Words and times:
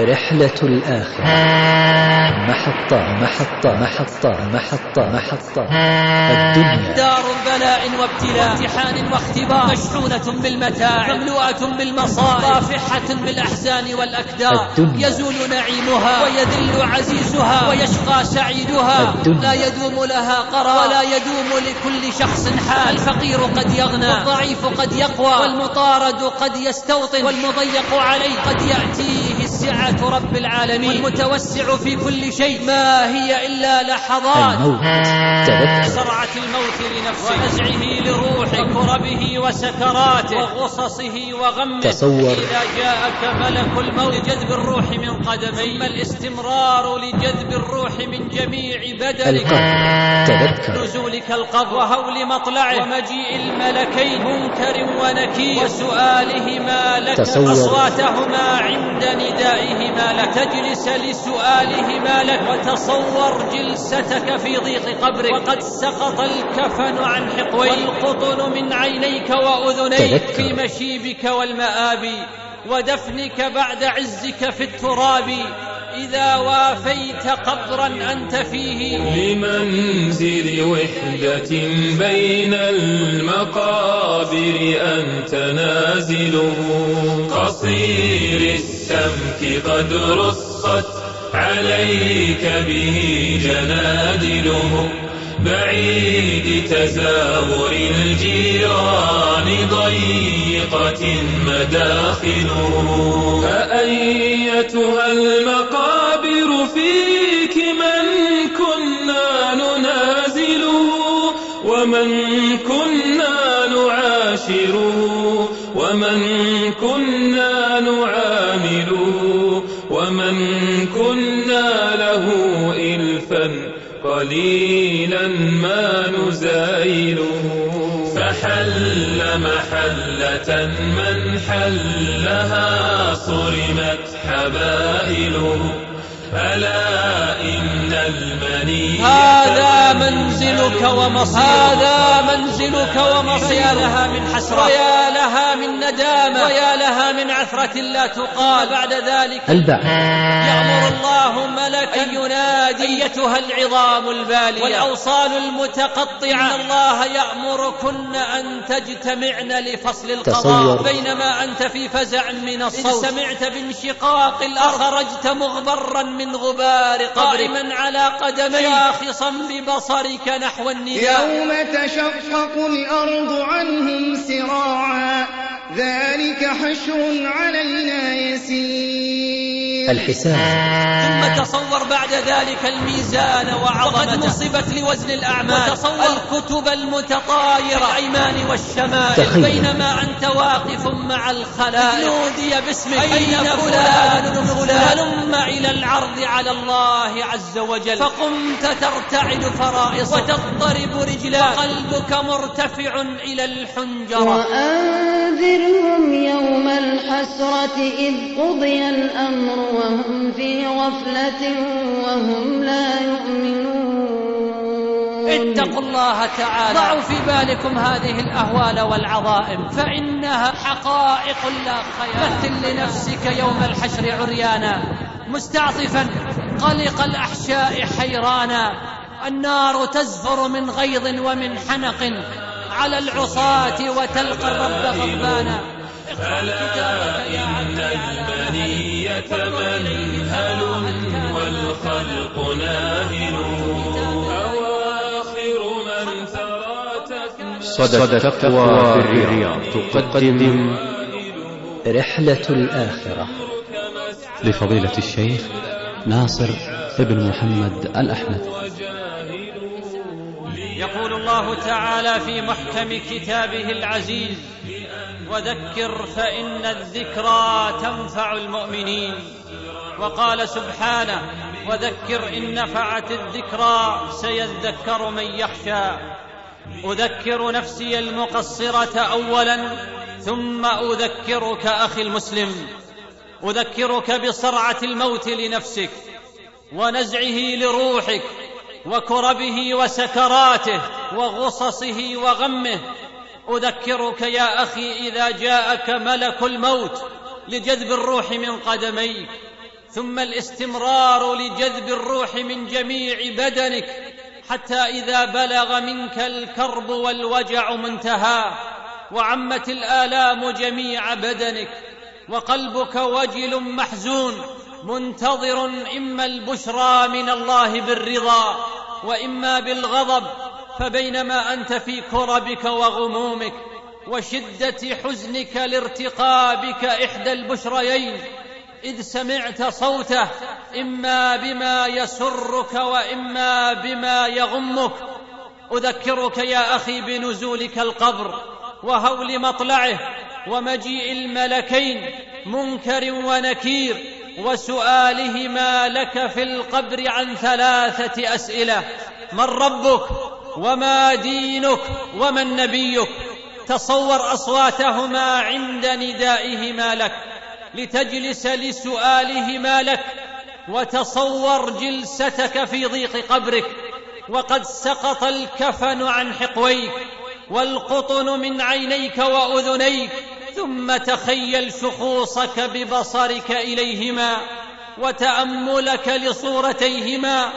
رحلة 0.00 0.54
الآخرة. 0.62 1.26
محطة 2.46 3.12
محطة 3.12 3.74
محطة 3.74 4.44
محطة 4.52 5.06
محطة. 5.12 5.68
الدنيا. 6.30 6.92
دار 6.96 7.35
بلاء 7.56 7.90
وابتلاء 8.00 8.52
امتحان 8.52 9.12
واختبار 9.12 9.66
مشحونة 9.72 10.40
بالمتاع 10.42 11.14
مملوءة 11.14 11.66
بالمصائب 11.78 12.40
طافحة 12.40 13.14
بالأحزان 13.24 13.94
والأكدار. 13.94 14.68
يزول 14.78 15.34
نعيمها 15.50 16.24
ويذل 16.24 16.82
عزيزها 16.82 17.68
ويشقى 17.68 18.24
سعيدها. 18.24 19.14
لا 19.26 19.52
يدوم 19.52 20.04
لها 20.04 20.40
قرار 20.40 20.86
ولا 20.86 21.02
يدوم 21.02 21.50
لكل 21.66 22.12
شخص 22.18 22.48
حال 22.68 22.96
الفقير 22.96 23.40
قد 23.56 23.74
يغنى 23.74 24.08
والضعيف 24.08 24.66
قد 24.80 24.92
يقوى 24.92 25.34
والمطارد 25.40 26.22
قد 26.22 26.56
يستوطن 26.56 27.24
والمضيق 27.24 27.94
عليه 27.94 28.40
قد 28.46 28.62
يأتيه 28.62 29.15
رب 30.02 30.36
العالمين. 30.36 30.90
والمتوسع 30.90 31.76
في 31.76 31.96
كل 31.96 32.32
شيء. 32.32 32.64
ما 32.66 33.14
هي 33.14 33.46
إلا 33.46 33.82
لحظات. 33.82 34.54
الموت. 34.54 34.80
تذكر. 35.46 35.82
سرعة 35.82 36.28
الموت 36.36 36.80
لنفسه. 36.80 37.34
ونزعه 37.34 38.00
لروحه. 38.00 38.60
وكربه 38.60 39.38
وسكراته. 39.38 40.36
وغصصه 40.36 41.28
وغمه. 41.32 41.80
تصور. 41.80 42.32
إذا 42.32 42.62
جاءك 42.76 43.24
ملك 43.24 43.78
الموت. 43.78 44.14
لجذب 44.14 44.50
الروح 44.50 44.90
من 44.90 45.16
قدميه. 45.22 45.78
ثم 45.78 45.82
الاستمرار 45.82 46.98
لجذب 46.98 47.52
الروح 47.52 47.98
من 47.98 48.28
جميع 48.28 48.80
بدنك 49.00 49.50
تذكر. 50.26 50.84
نزولك 50.84 51.30
القبر. 51.30 51.74
وهول 51.74 52.26
مطلعه. 52.26 52.82
ومجيء 52.82 53.36
الملكين. 53.36 54.24
منكر 54.24 54.76
ونكير. 55.02 55.64
وسؤالهما 55.64 57.00
لك. 57.00 57.16
تصور. 57.16 57.52
أصواتهما 57.52 58.48
عند 58.58 59.04
ندائهما 59.04 59.55
لك 59.56 60.34
تجلس 60.34 60.88
لسؤالهما 60.88 62.22
لك 62.22 62.40
وتصور 62.50 63.44
جلستك 63.52 64.36
في 64.36 64.56
ضيق 64.56 65.04
قبرك. 65.04 65.32
وقد 65.32 65.62
سقط 65.62 66.20
الكفن 66.20 66.98
عن 66.98 67.30
حقويك. 67.30 67.72
والقطن 67.72 68.52
من 68.52 68.72
عينيك 68.72 69.30
وأذنيك. 69.30 70.22
في 70.22 70.52
مشيبك 70.52 71.24
والمآبي 71.24 72.22
ودفنك 72.68 73.52
بعد 73.54 73.84
عزك 73.84 74.50
في 74.50 74.64
التراب. 74.64 75.30
إذا 75.96 76.36
وافيت 76.36 77.26
قبرا 77.26 77.86
أنت 78.12 78.36
فيه. 78.36 78.96
لمنزل 78.98 80.64
وحدة 80.64 81.50
بين 81.98 82.54
المقابر 82.54 84.36
أنت 84.80 85.34
نازله 85.34 86.54
قصير 87.30 88.15
السمك 89.06 89.70
قد 89.70 89.92
رصت 89.92 90.86
عليك 91.34 92.44
به 92.66 92.98
جنادله 93.44 94.90
بعيد 95.44 96.68
تزاور 96.70 97.72
الجيران 97.72 99.48
ضيقة 99.70 101.04
مداخله 101.46 102.86
فأيتها 103.42 105.12
المقابر 105.12 106.66
فيك 106.74 107.56
من 107.56 108.04
كنا 108.58 109.54
ننازله 109.54 111.34
ومن 111.64 112.08
كنا 112.58 113.66
نعاشره 113.66 115.48
ومن 115.74 116.20
كنا 116.80 117.15
قليلا 124.16 125.28
ما 125.62 126.10
نزايله. 126.10 127.42
فحل 128.16 129.22
محلة 129.40 130.66
من 130.96 131.40
حلها 131.48 133.14
صرمت 133.14 134.04
حبائله. 134.26 135.60
ألا 136.34 137.40
إن 137.40 137.92
المنية 137.92 139.06
هذا 139.06 139.92
منزلك 139.92 140.82
ومصيرك 140.82 141.42
هذا 141.42 142.36
منزلك 142.36 142.96
لها 143.72 144.06
من 144.06 144.34
حسرة. 144.34 144.68
من 147.16 147.30
عثرة 147.30 147.80
لا 147.80 148.06
تقال 148.06 148.68
بعد 148.68 148.92
ذلك. 148.92 149.42
البعث 149.48 149.84
يأمر 149.84 150.88
الله 150.88 151.46
ملك 151.46 151.98
أن 151.98 152.14
ينادي. 152.14 153.02
أيتها 153.02 153.38
العظام 153.38 154.10
البالية. 154.10 154.62
والأوصال 154.62 155.32
المتقطعة. 155.36 156.54
إن 156.54 156.60
الله 156.60 157.04
يأمركن 157.04 158.14
أن 158.14 158.64
تجتمعن 158.68 159.48
لفصل 159.48 160.10
القضاء 160.10 160.40
تصور. 160.40 160.82
بينما 160.82 161.44
أنت 161.44 161.62
في 161.62 161.88
فزع 161.88 162.32
من 162.32 162.62
الصوت. 162.62 163.04
إن 163.04 163.10
سمعت 163.10 163.44
بانشقاق 163.44 164.42
الأرض. 164.42 164.78
خرجت 164.78 165.26
مغبرا 165.26 166.02
من 166.02 166.36
غبار 166.36 167.04
قائما 167.04 167.74
على 167.74 168.06
قدميك. 168.20 168.66
شاخصا 168.66 169.30
ببصرك 169.30 170.28
نحو 170.28 170.70
النداء 170.70 171.30
يوم 171.30 171.52
تشقق 171.72 172.66
الأرض 172.66 173.40
عنهم 173.40 174.16
سراعا. 174.28 175.26
ذلك 175.76 176.46
حشر 176.46 177.05
علينا 177.26 178.14
يسير. 178.14 179.90
الحساب. 179.90 180.36
ثم 181.06 181.42
تصور 181.42 181.65
بعد 182.06 182.22
ذلك 182.22 182.64
الميزان 182.64 183.54
وعظمته. 183.62 183.96
وقد 183.96 184.24
نصبت 184.26 184.68
لوزن 184.80 185.10
الأعمال. 185.10 185.70
وتصور 185.70 185.92
الكتب 185.92 186.68
المتطايرة. 186.68 187.88
الأيمان 187.90 188.46
والشمائل. 188.48 189.42
بينما 189.42 190.02
أنت 190.02 190.24
واقف 190.24 190.86
مع 190.86 191.30
الخلائق. 191.30 192.06
نودي 192.06 192.60
باسمك. 192.66 192.98
أين 192.98 193.44
فلان 193.44 194.44
فلان؟ 194.44 194.98
هلم 194.98 195.34
إلى 195.34 195.70
العرض 195.70 196.20
على 196.22 196.50
الله 196.50 197.24
عز 197.24 197.58
وجل. 197.58 197.96
فقمت 197.96 198.66
ترتعد 198.80 199.42
فرائص 199.42 200.12
وتضطرب 200.12 201.02
رجلاك. 201.02 201.58
وقلبك 201.58 202.12
مرتفع 202.12 203.00
إلى 203.24 203.44
الحنجرة. 203.44 204.20
وأنذرهم 204.20 206.14
يوم 206.14 206.68
الحسرة 206.68 207.76
إذ 207.98 208.14
قضي 208.40 208.88
الأمر 208.88 209.58
وهم 209.58 210.32
في 210.32 210.66
غفلة 210.66 211.42
وهم 212.04 212.64
لا 212.64 213.00
يؤمنون. 213.00 213.56
اتقوا 215.28 215.82
الله 215.82 216.26
تعالى. 216.26 216.78
ضعوا 216.78 217.00
في 217.00 217.14
بالكم 217.26 217.78
هذه 217.78 218.20
الأهوال 218.20 218.80
والعظائم 218.80 219.68
فإنها 219.68 220.52
حقائق 220.64 221.36
لا 221.64 221.82
خيال. 221.98 222.30
مثل 222.42 222.70
لنفسك 222.70 223.38
يوم 223.38 223.62
الحشر 223.64 224.22
عريانا. 224.22 224.82
مستعطفا 225.28 226.06
قلق 226.62 227.04
الأحشاء 227.04 227.86
حيرانا. 227.98 228.72
النار 229.26 229.86
تزفر 229.86 230.48
من 230.48 230.70
غيظ 230.70 231.20
ومن 231.20 231.58
حنق. 231.58 232.12
على 232.72 232.98
العصاة 232.98 233.90
وتلقى 233.90 234.48
الرب 234.52 234.94
غضبانا. 235.00 235.75
ألا 236.10 237.26
إن 237.26 237.78
المنية 237.78 239.30
منهل 239.98 240.62
والخلق 241.34 242.54
ناهل 242.56 243.34
أواخر 244.30 245.60
من 246.06 246.26
ثرى 246.26 247.60
صدى 247.60 247.98
في 247.98 248.96
الرياض 248.96 249.60
تقدم 249.74 250.76
رحلة 251.86 252.46
الآخرة 252.50 253.28
لفضيلة 254.44 254.98
الشيخ 254.98 255.40
ناصر 256.06 256.48
ابن 256.98 257.28
محمد 257.28 257.84
الأحمد 257.96 258.40
يقول 260.76 261.12
الله 261.12 261.54
تعالى 261.54 262.20
في 262.20 262.42
محكم 262.42 262.88
كتابه 263.10 263.70
العزيز 263.70 264.38
وذكر 265.30 266.06
فإن 266.16 266.64
الذكرى 266.64 267.72
تنفع 267.82 268.32
المؤمنين. 268.32 269.14
وقال 269.98 270.48
سبحانه 270.48 271.22
وذكر 271.68 272.28
إن 272.28 272.54
نفعت 272.54 273.10
الذكرى 273.10 274.08
سيذكر 274.20 275.10
من 275.10 275.24
يخشى. 275.24 275.96
أذكر 276.84 277.50
نفسي 277.52 277.98
المقصرة 277.98 278.98
أولا 278.98 279.76
ثم 280.20 280.66
أذكرك 280.66 281.66
أخي 281.66 282.02
المسلم. 282.02 282.68
أذكرك 283.44 284.10
بصرعة 284.10 284.78
الموت 284.82 285.28
لنفسك 285.28 285.90
ونزعه 286.72 287.56
لروحك 287.56 288.22
وكربه 288.86 289.74
وسكراته 289.74 290.80
وغصصه 291.16 292.16
وغمه 292.16 292.80
أذكرك 293.48 294.22
يا 294.22 294.62
أخي 294.62 294.92
إذا 295.08 295.30
جاءك 295.30 295.90
ملك 295.90 296.42
الموت 296.42 297.02
لجذب 297.48 297.92
الروح 297.92 298.30
من 298.30 298.58
قدميك 298.58 299.28
ثم 299.90 300.18
الاستمرار 300.18 301.34
لجذب 301.34 301.88
الروح 301.88 302.34
من 302.34 302.66
جميع 302.66 303.18
بدنك 303.30 304.14
حتى 304.50 304.74
إذا 304.74 305.24
بلغ 305.24 305.80
منك 305.80 306.18
الكرب 306.18 306.88
والوجع 306.88 307.74
منتهى 307.74 308.44
وعمت 309.12 309.68
الآلام 309.68 310.50
جميع 310.50 311.14
بدنك 311.14 311.68
وقلبك 312.28 312.94
وجل 312.94 313.60
محزون 313.60 314.42
منتظر 314.84 315.64
إما 315.96 316.26
البشرى 316.26 317.08
من 317.08 317.30
الله 317.30 317.80
بالرضا 317.80 318.66
وإما 319.04 319.60
بالغضب 319.60 320.26
فبينما 320.78 321.52
أنت 321.52 321.72
في 321.72 322.00
كربك 322.00 322.64
وغمومك 322.64 323.52
وشدة 324.06 324.96
حزنك 325.04 325.56
لارتقابك 325.56 326.84
إحدى 326.84 327.32
البشريين 327.32 328.20
إذ 328.84 329.00
سمعت 329.00 329.62
صوته 329.62 330.28
إما 330.80 331.36
بما 331.36 331.86
يسرك 331.86 332.74
وإما 332.74 333.72
بما 333.72 334.26
يغمك. 334.26 334.92
أذكرك 335.72 336.38
يا 336.38 336.76
أخي 336.76 337.00
بنزولك 337.00 337.78
القبر 337.78 338.40
وهول 338.82 339.38
مطلعه 339.38 339.98
ومجيء 340.48 341.12
الملكين 341.12 342.10
منكر 342.46 343.12
ونكير 343.12 343.96
وسؤالهما 344.38 345.88
لك 345.88 346.26
في 346.26 346.42
القبر 346.42 347.10
عن 347.10 347.34
ثلاثة 347.36 348.34
أسئلة 348.34 348.84
من 349.32 349.44
ربك؟ 349.44 350.35
وما 350.58 351.14
دينك 351.14 351.80
ومن 352.18 352.56
نبيك 352.56 353.08
تصور 353.66 354.32
أصواتهما 354.32 355.40
عند 355.40 355.86
ندائهما 355.86 356.94
لك 356.94 357.12
لتجلس 357.74 358.46
لسؤالهما 358.46 359.82
لك 359.82 360.04
وتصور 360.68 361.70
جلستك 361.70 362.64
في 362.64 362.84
ضيق 362.84 363.32
قبرك 363.32 363.70
وقد 364.28 364.62
سقط 364.62 365.24
الكفن 365.24 366.02
عن 366.02 366.34
حقويك 366.34 366.92
والقطن 367.50 368.40
من 368.40 368.60
عينيك 368.60 369.18
وأذنيك 369.18 370.10
ثم 370.56 370.96
تخيل 370.96 371.72
شخوصك 371.72 372.60
ببصرك 372.60 373.50
إليهما 373.50 374.36
وتأملك 374.98 376.08
لصورتيهما 376.08 377.52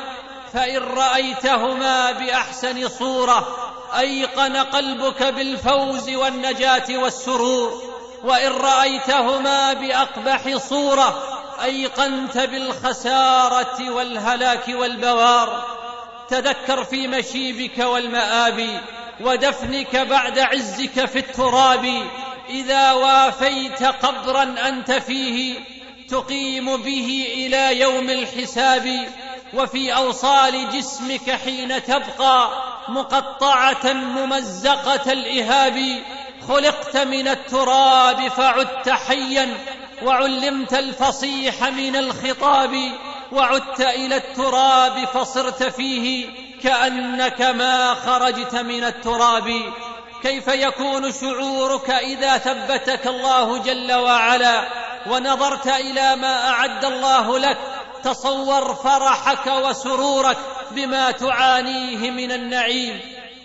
فإن 0.54 0.78
رأيتهما 0.78 2.12
بأحسن 2.12 2.90
صورة 2.90 3.48
أيقن 4.00 4.58
قلبك 4.58 5.24
بالفوز 5.24 6.10
والنجاة 6.10 6.98
والسرور. 6.98 7.84
وإن 8.24 8.52
رأيتهما 8.52 9.74
بأقبح 9.74 10.58
صورة 10.58 11.24
أيقنت 11.64 12.38
بالخسارة 12.38 13.92
والهلاك 13.92 14.68
والبوار. 14.68 15.66
تذكر 16.30 16.84
في 16.84 17.08
مشيبك 17.08 17.78
والمابي 17.80 18.80
ودفنك 19.22 19.96
بعد 19.96 20.40
عزك 20.40 21.06
في 21.06 21.20
التراب. 21.20 22.08
إذا 22.50 22.92
وافيت 22.92 23.84
قبرا 23.84 24.56
أنت 24.68 24.92
فيه 24.92 25.60
تقيم 26.10 26.78
به 26.78 27.28
إلى 27.34 27.80
يوم 27.80 28.10
الحساب. 28.10 29.08
وفي 29.54 29.96
أوصال 29.96 30.70
جسمك 30.70 31.32
حين 31.32 31.84
تبقى 31.84 32.50
مقطعة 32.88 33.94
ممزقة 33.94 35.12
الإهاب 35.12 36.04
خلقت 36.48 36.98
من 36.98 37.28
التراب 37.28 38.28
فعدت 38.28 38.90
حيا 38.90 39.58
وعلمت 40.04 40.74
الفصيح 40.74 41.64
من 41.64 41.96
الخطاب 41.96 42.92
وعدت 43.32 43.82
إلى 43.82 44.16
التراب 44.16 45.06
فصرت 45.06 45.64
فيه 45.64 46.30
كأنك 46.64 47.42
ما 47.42 47.94
خرجت 47.94 48.56
من 48.56 48.84
التراب. 48.84 49.74
كيف 50.24 50.48
يكون 50.48 51.12
شعورك 51.12 51.90
إذا 51.90 52.38
ثبتك 52.38 53.08
الله 53.08 53.58
جل 53.58 53.94
وعلا 53.94 54.68
ونظرت 55.08 55.68
إلى 55.68 56.16
ما 56.16 56.50
أعد 56.50 56.86
الله 56.86 57.40
لك؟ 57.40 57.79
تصور 58.04 58.76
فرحك 58.76 59.48
وسرورك 59.48 60.38
بما 60.72 61.12
تعانيه 61.12 62.12
من 62.12 62.32
النعيم 62.32 63.00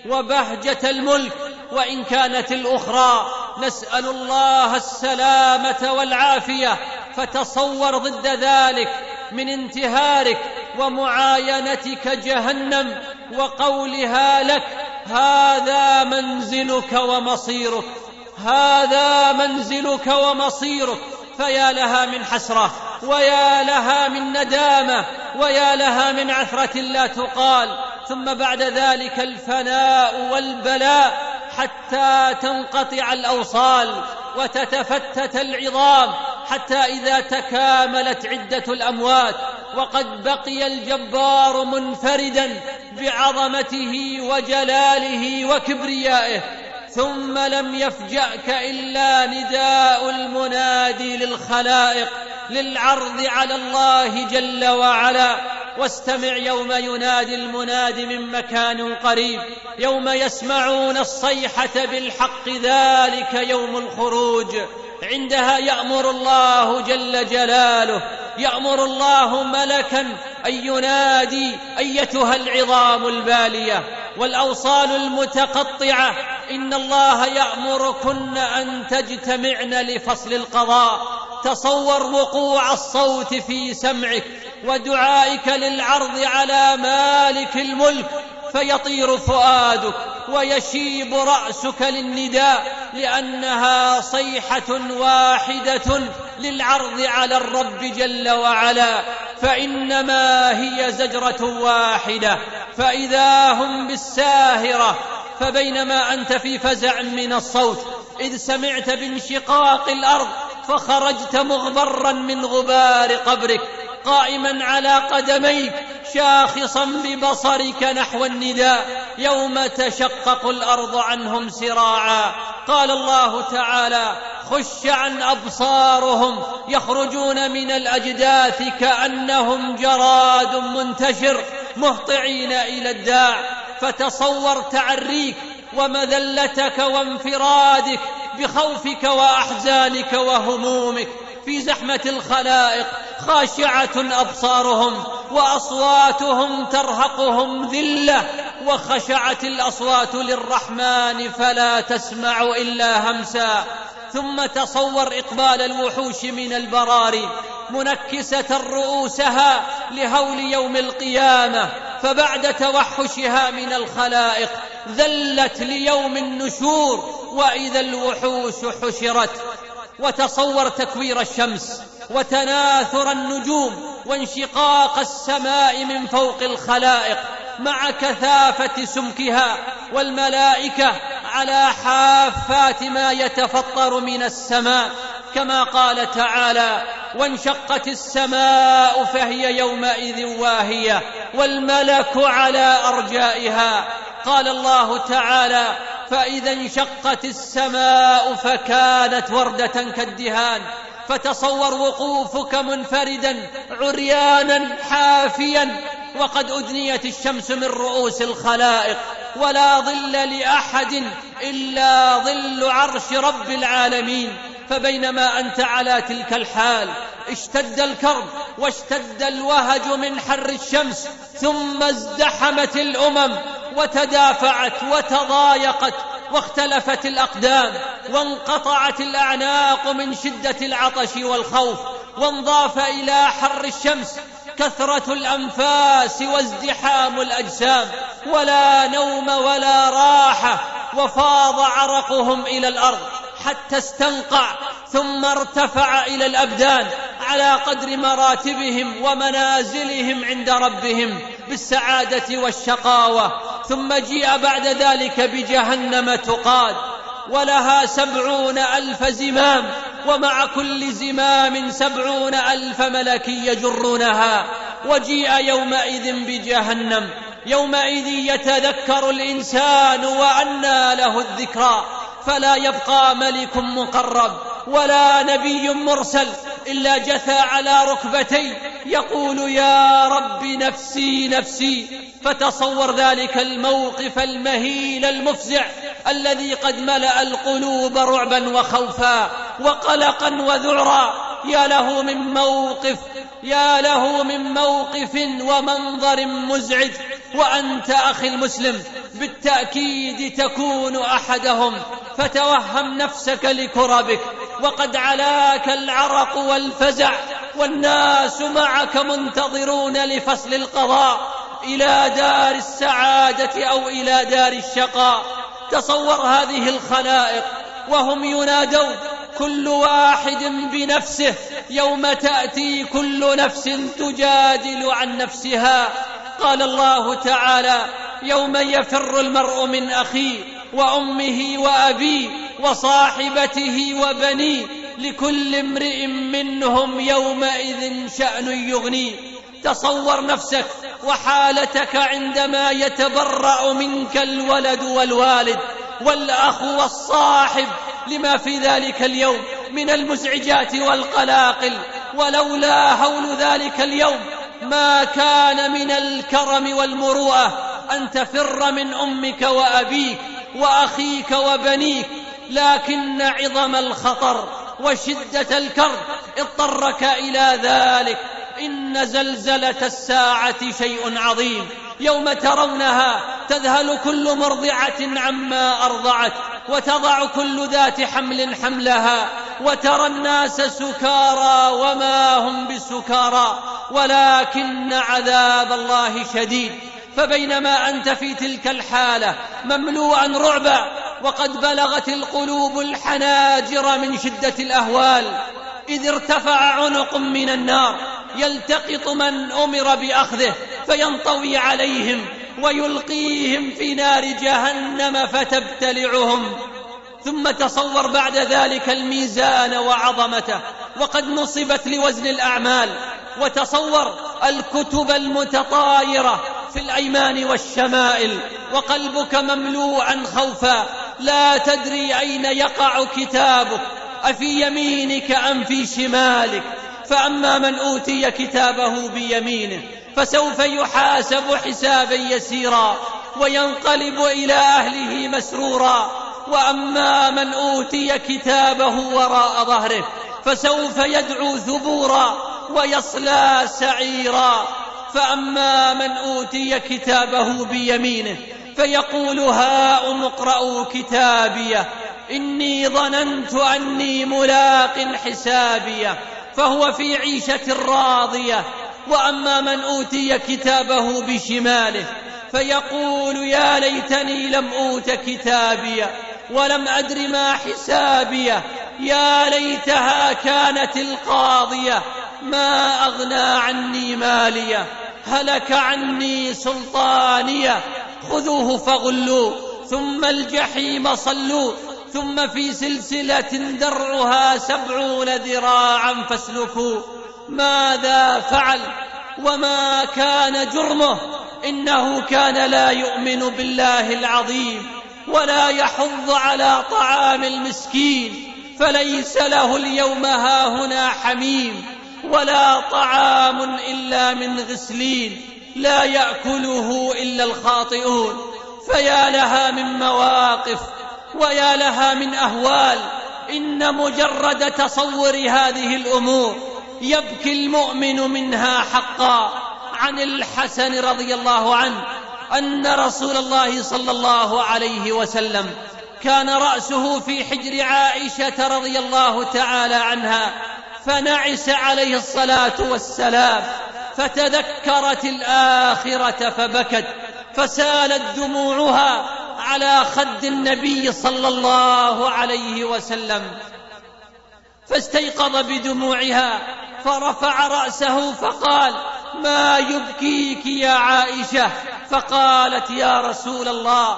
وبهجة 0.08 0.90
الملك 0.90 1.32
وإن 1.72 2.04
كانت 2.04 2.52
الأخرى. 2.52 3.26
نسأل 3.58 4.08
الله 4.08 4.76
السلامة 4.76 5.92
والعافية. 5.92 6.78
فتصور 7.16 7.98
ضد 7.98 8.26
ذلك 8.26 8.88
من 9.32 9.48
انتهارك 9.48 10.38
ومعاينتك 10.78 12.08
جهنم 12.08 13.02
وقولها 13.34 14.42
لك 14.42 14.62
هذا 15.06 16.04
منزلك 16.04 16.92
ومصيرك 16.92 17.84
هذا 18.44 19.32
منزلك 19.32 20.06
ومصيرك. 20.06 20.98
فيا 21.36 21.72
لها 21.72 22.06
من 22.06 22.24
حسرة 22.24 22.72
ويا 23.02 23.62
لها 23.62 24.08
من 24.08 24.32
ندامة 24.32 25.04
ويا 25.36 25.76
لها 25.76 26.12
من 26.12 26.30
عثرة 26.30 26.80
لا 26.80 27.06
تقال. 27.06 27.68
ثم 28.08 28.34
بعد 28.34 28.62
ذلك 28.62 29.20
الفناء 29.20 30.28
والبلاء 30.32 31.34
حتى 31.56 32.34
تنقطع 32.42 33.12
الأوصال 33.12 34.02
وتتفتت 34.36 35.36
العظام 35.36 36.14
حتى 36.46 36.78
إذا 36.78 37.20
تكاملت 37.20 38.26
عدة 38.26 38.72
الأموات. 38.72 39.34
وقد 39.76 40.22
بقي 40.22 40.66
الجبار 40.66 41.64
منفردا 41.64 42.60
بعظمته 42.92 44.18
وجلاله 44.20 45.44
وكبريائه. 45.44 46.63
ثم 46.94 47.38
لم 47.38 47.74
يفجأك 47.74 48.48
إلا 48.48 49.26
نداء 49.26 50.10
المنادي 50.10 51.16
للخلائق 51.16 52.08
للعرض 52.50 53.26
على 53.26 53.54
الله 53.54 54.26
جل 54.26 54.68
وعلا. 54.68 55.36
واستمع 55.78 56.36
يوم 56.36 56.72
ينادي 56.72 57.34
المناد 57.34 58.00
من 58.00 58.32
مكان 58.32 58.94
قريب. 58.94 59.40
يوم 59.78 60.08
يسمعون 60.08 60.96
الصيحة 60.96 61.86
بالحق 61.90 62.48
ذلك 62.48 63.34
يوم 63.34 63.76
الخروج. 63.76 64.56
عندها 65.12 65.58
يأمر 65.58 66.10
الله 66.10 66.80
جل 66.80 67.28
جلاله 67.28 68.02
يأمر 68.38 68.84
الله 68.84 69.42
ملكا 69.42 70.00
أن 70.46 70.54
ينادي 70.54 71.56
أيتها 71.78 72.36
العظام 72.36 73.06
البالية 73.06 73.84
والأوصال 74.16 74.90
المتقطعة. 74.90 76.16
إن 76.50 76.74
الله 76.74 77.26
يأمركن 77.26 78.36
أن 78.36 78.86
تجتمعن 78.90 79.74
لفصل 79.74 80.32
القضاء. 80.32 81.24
تصور 81.44 82.02
وقوع 82.02 82.72
الصوت 82.72 83.34
في 83.34 83.74
سمعك 83.74 84.24
ودعائك 84.64 85.48
للعرض 85.48 86.20
على 86.24 86.76
مالك 86.76 87.56
الملك. 87.56 88.10
فيطير 88.54 89.18
فؤادك 89.18 89.94
ويشيب 90.28 91.14
رأسك 91.14 91.82
للنداء 91.82 92.88
لأنها 92.94 94.00
صيحة 94.00 94.80
واحدة 94.98 96.00
للعرض 96.38 97.00
على 97.00 97.36
الرب 97.36 97.80
جل 97.80 98.30
وعلا 98.30 99.02
فإنما 99.42 100.50
هي 100.60 100.92
زجرة 100.92 101.60
واحدة 101.60 102.38
فإذا 102.76 103.52
هم 103.52 103.86
بالساهرة 103.88 104.98
فبينما 105.40 106.14
أنت 106.14 106.32
في 106.32 106.58
فزع 106.58 107.02
من 107.02 107.32
الصوت 107.32 108.03
إذ 108.20 108.36
سمعت 108.36 108.90
بانشقاق 108.90 109.88
الأرض 109.88 110.28
فخرجت 110.68 111.36
مغبرا 111.36 112.12
من 112.12 112.44
غبار 112.44 113.14
قبرك 113.14 113.60
قائما 114.04 114.64
على 114.64 114.94
قدميك 114.94 115.72
شاخصا 116.14 116.84
ببصرك 116.84 117.82
نحو 117.82 118.24
النداء 118.24 119.06
يوم 119.18 119.66
تشقق 119.66 120.46
الأرض 120.48 120.96
عنهم 120.96 121.48
سراعا 121.48 122.32
قال 122.68 122.90
الله 122.90 123.42
تعالى 123.42 124.16
خش 124.50 124.86
عن 124.86 125.22
أبصارهم 125.22 126.42
يخرجون 126.68 127.50
من 127.50 127.70
الأجداث 127.70 128.62
كأنهم 128.80 129.76
جراد 129.76 130.56
منتشر 130.56 131.44
مهطعين 131.76 132.52
إلى 132.52 132.90
الداع 132.90 133.64
فتصور 133.80 134.62
تعريك 134.62 135.36
ومذلتك 135.76 136.78
وانفرادك 136.78 138.00
بخوفك 138.38 139.04
وأحزانك 139.04 140.12
وهمومك 140.12 141.08
في 141.44 141.60
زحمة 141.60 142.00
الخلائق 142.06 142.86
خاشعة 143.26 144.20
أبصارهم 144.20 145.04
وأصواتهم 145.30 146.64
ترهقهم 146.64 147.66
ذلة 147.66 148.22
وخشعت 148.66 149.44
الأصوات 149.44 150.14
للرحمن 150.14 151.30
فلا 151.30 151.80
تسمع 151.80 152.42
إلا 152.42 153.10
همسا 153.10 153.64
ثم 154.14 154.46
تصور 154.46 155.18
إقبال 155.18 155.62
الوحوش 155.62 156.24
من 156.24 156.52
البراري 156.52 157.28
منكسة 157.70 158.60
رؤوسها 158.70 159.66
لهول 159.90 160.38
يوم 160.38 160.76
القيامة 160.76 161.70
فبعد 162.02 162.54
توحشها 162.54 163.50
من 163.50 163.72
الخلائق 163.72 164.50
ذلت 164.88 165.60
ليوم 165.60 166.16
النشور 166.16 167.28
وإذا 167.32 167.80
الوحوش 167.80 168.54
حشرت. 168.82 169.30
وتصور 169.98 170.68
تكوير 170.68 171.20
الشمس 171.20 171.82
وتناثر 172.10 173.10
النجوم 173.12 173.98
وانشقاق 174.06 174.98
السماء 174.98 175.84
من 175.84 176.06
فوق 176.06 176.42
الخلائق 176.42 177.18
مع 177.58 177.90
كثافة 177.90 178.84
سمكها 178.84 179.56
والملائكة 179.92 180.92
على 181.34 181.66
حافات 181.84 182.82
ما 182.82 183.12
يتفطر 183.12 184.00
من 184.00 184.22
السماء 184.22 184.90
كما 185.34 185.62
قال 185.62 186.10
تعالى 186.10 186.82
وانشقت 187.14 187.88
السماء 187.88 189.04
فهي 189.04 189.58
يومئذ 189.58 190.24
واهية 190.24 191.02
والملك 191.34 192.12
على 192.16 192.78
أرجائها. 192.88 193.84
قال 194.24 194.48
الله 194.48 194.98
تعالى 194.98 195.76
فإذا 196.10 196.52
انشقت 196.52 197.24
السماء 197.24 198.34
فكانت 198.34 199.30
وردة 199.30 199.82
كالدهان. 199.96 200.60
فتصور 201.08 201.74
وقوفك 201.74 202.54
منفردا 202.54 203.50
عريانا 203.70 204.76
حافيا. 204.90 205.80
وقد 206.16 206.50
أدنيت 206.50 207.04
الشمس 207.04 207.50
من 207.50 207.64
رؤوس 207.64 208.22
الخلائق 208.22 208.98
ولا 209.36 209.80
ظل 209.80 210.12
لأحد 210.12 211.02
إلا 211.42 212.18
ظل 212.18 212.70
عرش 212.70 213.12
رب 213.12 213.50
العالمين. 213.50 214.36
فبينما 214.70 215.40
أنت 215.40 215.60
على 215.60 216.02
تلك 216.02 216.32
الحال 216.32 216.88
اشتد 217.28 217.80
الكرب 217.80 218.24
واشتد 218.58 219.22
الوهج 219.22 219.86
من 219.86 220.20
حر 220.20 220.48
الشمس 220.48 221.08
ثم 221.40 221.82
ازدحمت 221.82 222.76
الأمم 222.76 223.36
وتدافعت 223.76 224.82
وتضايقت 224.92 225.94
واختلفت 226.34 227.06
الأقدام 227.06 227.72
وانقطعت 228.10 229.00
الأعناق 229.00 229.86
من 229.90 230.14
شدة 230.14 230.66
العطش 230.66 231.16
والخوف 231.16 231.78
وانضاف 232.18 232.78
إلى 232.78 233.26
حر 233.26 233.64
الشمس 233.64 234.16
كثرة 234.56 235.12
الأنفاس 235.12 236.22
وازدحام 236.22 237.20
الأجسام 237.20 237.88
ولا 238.26 238.86
نوم 238.86 239.28
ولا 239.28 239.90
راحة 239.90 240.60
وفاض 240.96 241.60
عرقهم 241.60 242.46
إلى 242.46 242.68
الأرض 242.68 242.98
حتى 243.44 243.78
استنقع 243.78 244.46
ثم 244.92 245.24
ارتفع 245.24 246.06
إلى 246.06 246.26
الأبدان 246.26 246.86
على 247.26 247.52
قدر 247.52 247.96
مراتبهم 247.96 249.04
ومنازلهم 249.04 250.24
عند 250.24 250.50
ربهم. 250.50 251.20
بالسعادة 251.48 252.38
والشقاوة 252.38 253.32
ثم 253.68 253.94
جيء 253.94 254.36
بعد 254.36 254.66
ذلك 254.66 255.20
بجهنم 255.20 256.14
تقاد. 256.14 256.76
ولها 257.30 257.86
سبعون 257.86 258.58
ألف 258.58 259.04
زمام 259.04 259.64
ومع 260.06 260.46
كل 260.46 260.92
زمام 260.92 261.70
سبعون 261.70 262.34
ألف 262.34 262.80
ملك 262.80 263.28
يجرونها. 263.28 264.46
وجيء 264.86 265.40
يومئذ 265.40 266.12
بجهنم 266.12 267.10
يومئذ 267.46 268.06
يتذكر 268.06 269.10
الإنسان 269.10 270.04
وأنى 270.04 270.94
له 270.94 271.18
الذكرى. 271.20 271.84
فلا 272.26 272.56
يبقى 272.56 273.16
ملك 273.16 273.56
مقرب. 273.56 274.53
ولا 274.66 275.22
نبي 275.22 275.68
مرسل 275.68 276.28
إلا 276.66 276.98
جثى 276.98 277.38
على 277.38 277.84
ركبتي 277.84 278.56
يقول 278.86 279.38
يا 279.38 280.08
رب 280.08 280.44
نفسي 280.44 281.28
نفسي 281.28 282.00
فتصور 282.24 282.96
ذلك 282.96 283.38
الموقف 283.38 284.18
المهيل 284.18 285.04
المفزع 285.04 285.64
الذي 286.08 286.54
قد 286.54 286.78
ملأ 286.78 287.22
القلوب 287.22 287.98
رعبا 287.98 288.58
وخوفا 288.58 289.30
وقلقا 289.60 290.42
وذعرا. 290.42 291.34
يا 291.44 291.66
له 291.66 292.02
من 292.02 292.16
موقف 292.16 292.98
يا 293.42 293.80
له 293.80 294.22
من 294.22 294.40
موقف 294.40 295.14
ومنظر 295.40 296.26
مزعج. 296.26 296.90
وأنت 297.34 297.90
أخي 297.90 298.28
المسلم 298.28 298.84
بالتأكيد 299.14 300.38
تكون 300.38 300.96
أحدهم. 300.96 301.82
فتوهم 302.18 302.98
نفسك 302.98 303.44
لكربك. 303.44 304.20
وقد 304.62 304.96
علاك 304.96 305.68
العرق 305.68 306.36
والفزع 306.36 307.10
والناس 307.56 308.40
معك 308.40 308.96
منتظرون 308.96 310.04
لفصل 310.04 310.54
القضاء. 310.54 311.44
إلى 311.64 312.12
دار 312.16 312.54
السعادة 312.54 313.64
أو 313.64 313.88
إلى 313.88 314.24
دار 314.24 314.52
الشقاء. 314.52 315.24
تصور 315.70 316.14
هذه 316.14 316.68
الخلائق 316.68 317.44
وهم 317.88 318.24
ينادون 318.24 318.96
كل 319.38 319.68
واحد 319.68 320.44
بنفسه. 320.72 321.34
يوم 321.70 322.12
تأتي 322.12 322.84
كل 322.84 323.36
نفس 323.36 323.64
تجادل 323.98 324.90
عن 324.90 325.18
نفسها. 325.18 325.88
قال 326.44 326.62
الله 326.62 327.14
تعالى 327.14 327.86
يوم 328.22 328.56
يفر 328.56 329.20
المرء 329.20 329.66
من 329.66 329.90
أخيه 329.90 330.38
وأمه 330.72 331.54
وأبيه 331.58 332.28
وصاحبته 332.60 333.94
وبنيه 334.02 334.66
لكل 334.98 335.54
امرئ 335.54 336.06
منهم 336.06 337.00
يومئذ 337.00 338.08
شأن 338.18 338.68
يغنيه. 338.68 339.12
تصور 339.62 340.26
نفسك 340.26 340.66
وحالتك 341.04 341.96
عندما 341.96 342.70
يتبرأ 342.70 343.72
منك 343.72 344.16
الولد 344.16 344.82
والوالد 344.82 345.58
والأخ 346.00 346.62
والصاحب 346.62 347.68
لما 348.06 348.36
في 348.36 348.58
ذلك 348.58 349.02
اليوم 349.02 349.38
من 349.72 349.90
المزعجات 349.90 350.74
والقلاقل 350.74 351.72
ولولا 352.14 352.92
هول 352.92 353.36
ذلك 353.38 353.80
اليوم 353.80 354.20
ما 354.64 355.04
كان 355.04 355.70
من 355.72 355.90
الكرم 355.90 356.76
والمروءة 356.76 357.58
أن 357.92 358.10
تفر 358.10 358.72
من 358.72 358.94
أمك 358.94 359.42
وأبيك 359.42 360.18
وأخيك 360.54 361.30
وبنيك 361.30 362.06
لكن 362.50 363.22
عظم 363.22 363.76
الخطر 363.76 364.48
وشدة 364.80 365.58
الكرب 365.58 365.98
اضطرك 366.38 367.02
إلى 367.02 367.58
ذلك. 367.62 368.18
إن 368.60 369.06
زلزلة 369.06 369.86
الساعة 369.86 370.72
شيء 370.78 371.18
عظيم. 371.18 371.68
يوم 372.00 372.32
ترونها 372.32 373.20
تذهل 373.48 373.98
كل 374.04 374.38
مرضعة 374.38 375.00
عما 375.00 375.86
أرضعت 375.86 376.32
وتضع 376.68 377.26
كل 377.26 377.68
ذات 377.68 378.00
حمل 378.00 378.56
حملها 378.62 379.28
وترى 379.60 380.06
الناس 380.06 380.56
سكارى 380.56 381.72
وما 381.72 382.36
هم 382.36 382.68
بسكارى 382.68 383.58
ولكن 383.90 384.92
عذاب 384.92 385.72
الله 385.72 386.24
شديد. 386.34 386.72
فبينما 387.16 387.88
أنت 387.88 388.08
في 388.08 388.34
تلك 388.34 388.68
الحالة 388.68 389.34
مملوءا 389.64 390.26
رعبا 390.26 390.90
وقد 391.22 391.60
بلغت 391.60 392.08
القلوب 392.08 392.80
الحناجر 392.80 393.98
من 393.98 394.18
شدة 394.18 394.54
الأهوال 394.58 395.24
إذ 395.88 396.08
ارتفع 396.08 396.60
عنق 396.60 397.16
من 397.16 397.48
النار. 397.48 397.96
يلتقط 398.36 399.08
من 399.08 399.52
أمر 399.52 399.94
بأخذه 399.94 400.54
فينطوي 400.86 401.56
عليهم 401.56 402.26
ويلقيهم 402.62 403.70
في 403.78 403.94
نار 403.94 404.24
جهنم 404.24 405.26
فتبتلعهم. 405.26 406.56
ثم 407.24 407.50
تصور 407.50 408.06
بعد 408.06 408.36
ذلك 408.36 408.88
الميزان 408.88 409.74
وعظمته. 409.74 410.60
وقد 411.00 411.28
نصبت 411.28 411.86
لوزن 411.86 412.26
الأعمال. 412.26 412.88
وتصور 413.40 414.14
الكتب 414.44 415.10
المتطايرة 415.10 416.44
في 416.74 416.80
الأيمان 416.80 417.44
والشمائل. 417.44 418.38
وقلبك 418.72 419.34
مملوعا 419.34 420.22
خوفا. 420.34 420.86
لا 421.20 421.58
تدري 421.58 422.18
أين 422.18 422.44
يقع 422.44 423.04
كتابك. 423.04 423.80
أفي 424.22 424.66
يمينك 424.66 425.30
أم 425.30 425.64
في 425.64 425.86
شمالك. 425.86 426.62
فأما 427.08 427.58
من 427.58 427.74
أوتي 427.78 428.30
كتابه 428.30 429.08
بيمينه 429.08 429.82
فسوف 430.16 430.58
يحاسب 430.58 431.54
حسابا 431.64 432.14
يسيرا 432.14 432.96
وينقلب 433.40 434.18
إلى 434.18 434.54
أهله 434.54 435.28
مسرورا. 435.28 436.10
وأما 436.48 437.30
من 437.30 437.52
أوتي 437.52 438.18
كتابه 438.18 438.98
وراء 439.14 439.64
ظهره 439.64 440.08
فسوف 440.44 440.98
يدعو 440.98 441.56
ثبورا 441.56 442.36
ويصلى 442.70 443.62
سعيرا. 443.66 444.66
فأما 445.14 445.94
من 445.94 446.10
أوتي 446.10 446.80
كتابه 446.80 447.64
بيمينه 447.64 448.36
فيقول 448.76 449.38
هاؤم 449.38 450.24
اقرءوا 450.24 450.84
كتابيه 450.84 451.88
إني 452.30 452.88
ظننت 452.88 453.54
أني 453.54 454.24
ملاق 454.24 454.98
حسابيه. 455.24 456.18
فهو 456.56 456.92
في 456.92 457.16
عيشة 457.16 457.72
راضية. 457.86 458.64
وأما 459.10 459.60
من 459.60 459.80
أوتي 459.80 460.38
كتابه 460.38 461.20
بشماله 461.20 462.06
فيقول 462.52 463.36
يا 463.36 463.78
ليتني 463.78 464.48
لم 464.48 464.72
أوت 464.72 465.10
كتابيه 465.10 466.10
ولم 466.50 466.88
أدر 466.88 467.28
ما 467.28 467.52
حسابيه 467.52 468.62
يا 469.00 469.50
ليتها 469.50 470.32
كانت 470.32 470.96
القاضيه 470.96 472.02
ما 472.42 473.06
أغنى 473.06 473.34
عني 473.34 474.16
ماليه 474.16 474.86
هلك 475.26 475.72
عني 475.72 476.54
سلطانيه 476.54 477.80
خذوه 478.30 478.78
فغلوه 478.78 479.56
ثم 479.90 480.24
الجحيم 480.24 481.14
صلوه 481.14 481.74
ثم 482.14 482.48
في 482.48 482.74
سلسلة 482.74 483.58
درعها 483.80 484.58
سبعون 484.58 485.28
ذراعا 485.28 486.14
فاسلكوا. 486.30 487.00
ماذا 487.48 488.40
فعل 488.40 488.80
وما 489.44 490.04
كان 490.04 490.68
جرمه؟ 490.70 491.18
إنه 491.64 492.20
كان 492.20 492.70
لا 492.70 492.90
يؤمن 492.90 493.38
بالله 493.38 494.12
العظيم 494.12 494.86
ولا 495.28 495.68
يحض 495.68 496.30
على 496.30 496.84
طعام 496.90 497.44
المسكين 497.44 498.52
فليس 498.78 499.36
له 499.36 499.76
اليوم 499.76 500.24
هاهنا 500.24 501.08
حميم 501.08 501.84
ولا 502.24 502.80
طعام 502.80 503.74
إلا 503.74 504.34
من 504.34 504.60
غسلين 504.60 505.40
لا 505.76 506.04
يأكله 506.04 507.12
إلا 507.22 507.44
الخاطئون. 507.44 508.54
فيا 508.92 509.30
لها 509.30 509.70
من 509.70 509.98
مواقف 509.98 510.80
ويا 511.38 511.76
لها 511.76 512.14
من 512.14 512.34
أهوال 512.34 512.98
إن 513.50 513.94
مجرد 513.94 514.70
تصور 514.70 515.36
هذه 515.36 515.96
الأمور 515.96 516.56
يبكي 517.00 517.52
المؤمن 517.52 518.30
منها 518.30 518.78
حقا 518.80 519.52
عن 519.94 520.18
الحسن 520.18 521.04
رضي 521.04 521.34
الله 521.34 521.76
عنه 521.76 522.04
أن 522.58 522.86
رسول 522.86 523.36
الله 523.36 523.82
صلى 523.82 524.10
الله 524.10 524.62
عليه 524.62 525.12
وسلم 525.12 525.70
كان 526.22 526.50
رأسه 526.50 527.20
في 527.20 527.44
حجر 527.44 527.82
عائشة 527.82 528.76
رضي 528.76 528.98
الله 528.98 529.44
تعالى 529.44 529.94
عنها 529.94 530.52
فنعس 531.06 531.68
عليه 531.68 532.16
الصلاة 532.16 532.90
والسلام 532.90 533.62
فتذكرت 534.16 535.24
الآخرة 535.24 536.50
فبكت 536.50 537.06
فسالت 537.56 538.22
دموعها 538.36 539.24
على 539.58 540.04
خد 540.04 540.44
النبي 540.44 541.12
صلى 541.12 541.48
الله 541.48 542.30
عليه 542.30 542.84
وسلم. 542.84 543.42
فاستيقظ 544.88 545.56
بدموعها 545.56 546.58
فرفع 547.04 547.66
رأسه 547.66 548.32
فقال 548.32 548.94
ما 549.42 549.78
يبكيك 549.78 550.66
يا 550.66 550.90
عائشة؟ 550.90 551.70
فقالت 552.10 552.90
يا 552.90 553.20
رسول 553.20 553.68
الله 553.68 554.16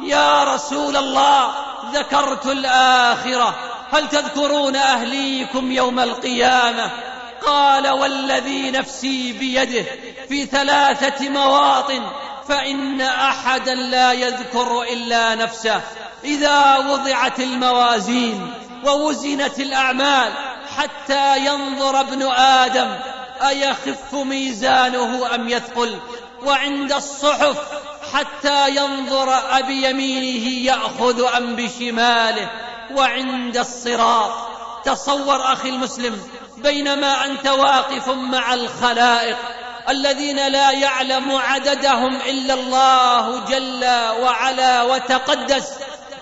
يا 0.00 0.44
رسول 0.44 0.96
الله 0.96 1.52
ذكرت 1.92 2.46
الآخرة. 2.46 3.54
هل 3.92 4.08
تذكرون 4.08 4.76
أهليكم 4.76 5.72
يوم 5.72 6.00
القيامة؟ 6.00 6.90
قال 7.46 7.88
والذي 7.88 8.70
نفسي 8.70 9.32
بيده 9.32 9.84
في 10.28 10.46
ثلاثة 10.46 11.28
مواطن 11.28 12.02
فإن 12.48 13.00
أحدا 13.00 13.74
لا 13.74 14.12
يذكر 14.12 14.82
إلا 14.82 15.34
نفسه. 15.34 15.80
إذا 16.24 16.76
وضعت 16.76 17.40
الموازين 17.40 18.54
ووزنت 18.84 19.60
الأعمال 19.60 20.32
حتى 20.76 21.38
ينظر 21.38 22.00
ابن 22.00 22.22
آدم 22.32 22.94
أيخف 23.48 24.14
ميزانه 24.14 25.34
أم 25.34 25.48
يثقل؟ 25.48 25.98
وعند 26.44 26.92
الصحف 26.92 27.56
حتى 28.12 28.70
ينظر 28.70 29.58
أبيمينه 29.58 30.66
يأخذ 30.66 31.34
أم 31.36 31.56
بشماله. 31.56 32.50
وعند 32.94 33.56
الصراط 33.56 34.32
تصور 34.84 35.52
أخي 35.52 35.68
المسلم 35.68 36.22
بينما 36.56 37.24
أنت 37.24 37.46
واقف 37.46 38.08
مع 38.08 38.54
الخلائق 38.54 39.36
الذين 39.88 40.48
لا 40.48 40.70
يعلم 40.70 41.36
عددهم 41.36 42.16
إلا 42.16 42.54
الله 42.54 43.44
جل 43.44 43.84
وعلا 44.20 44.82
وتقدس 44.82 45.68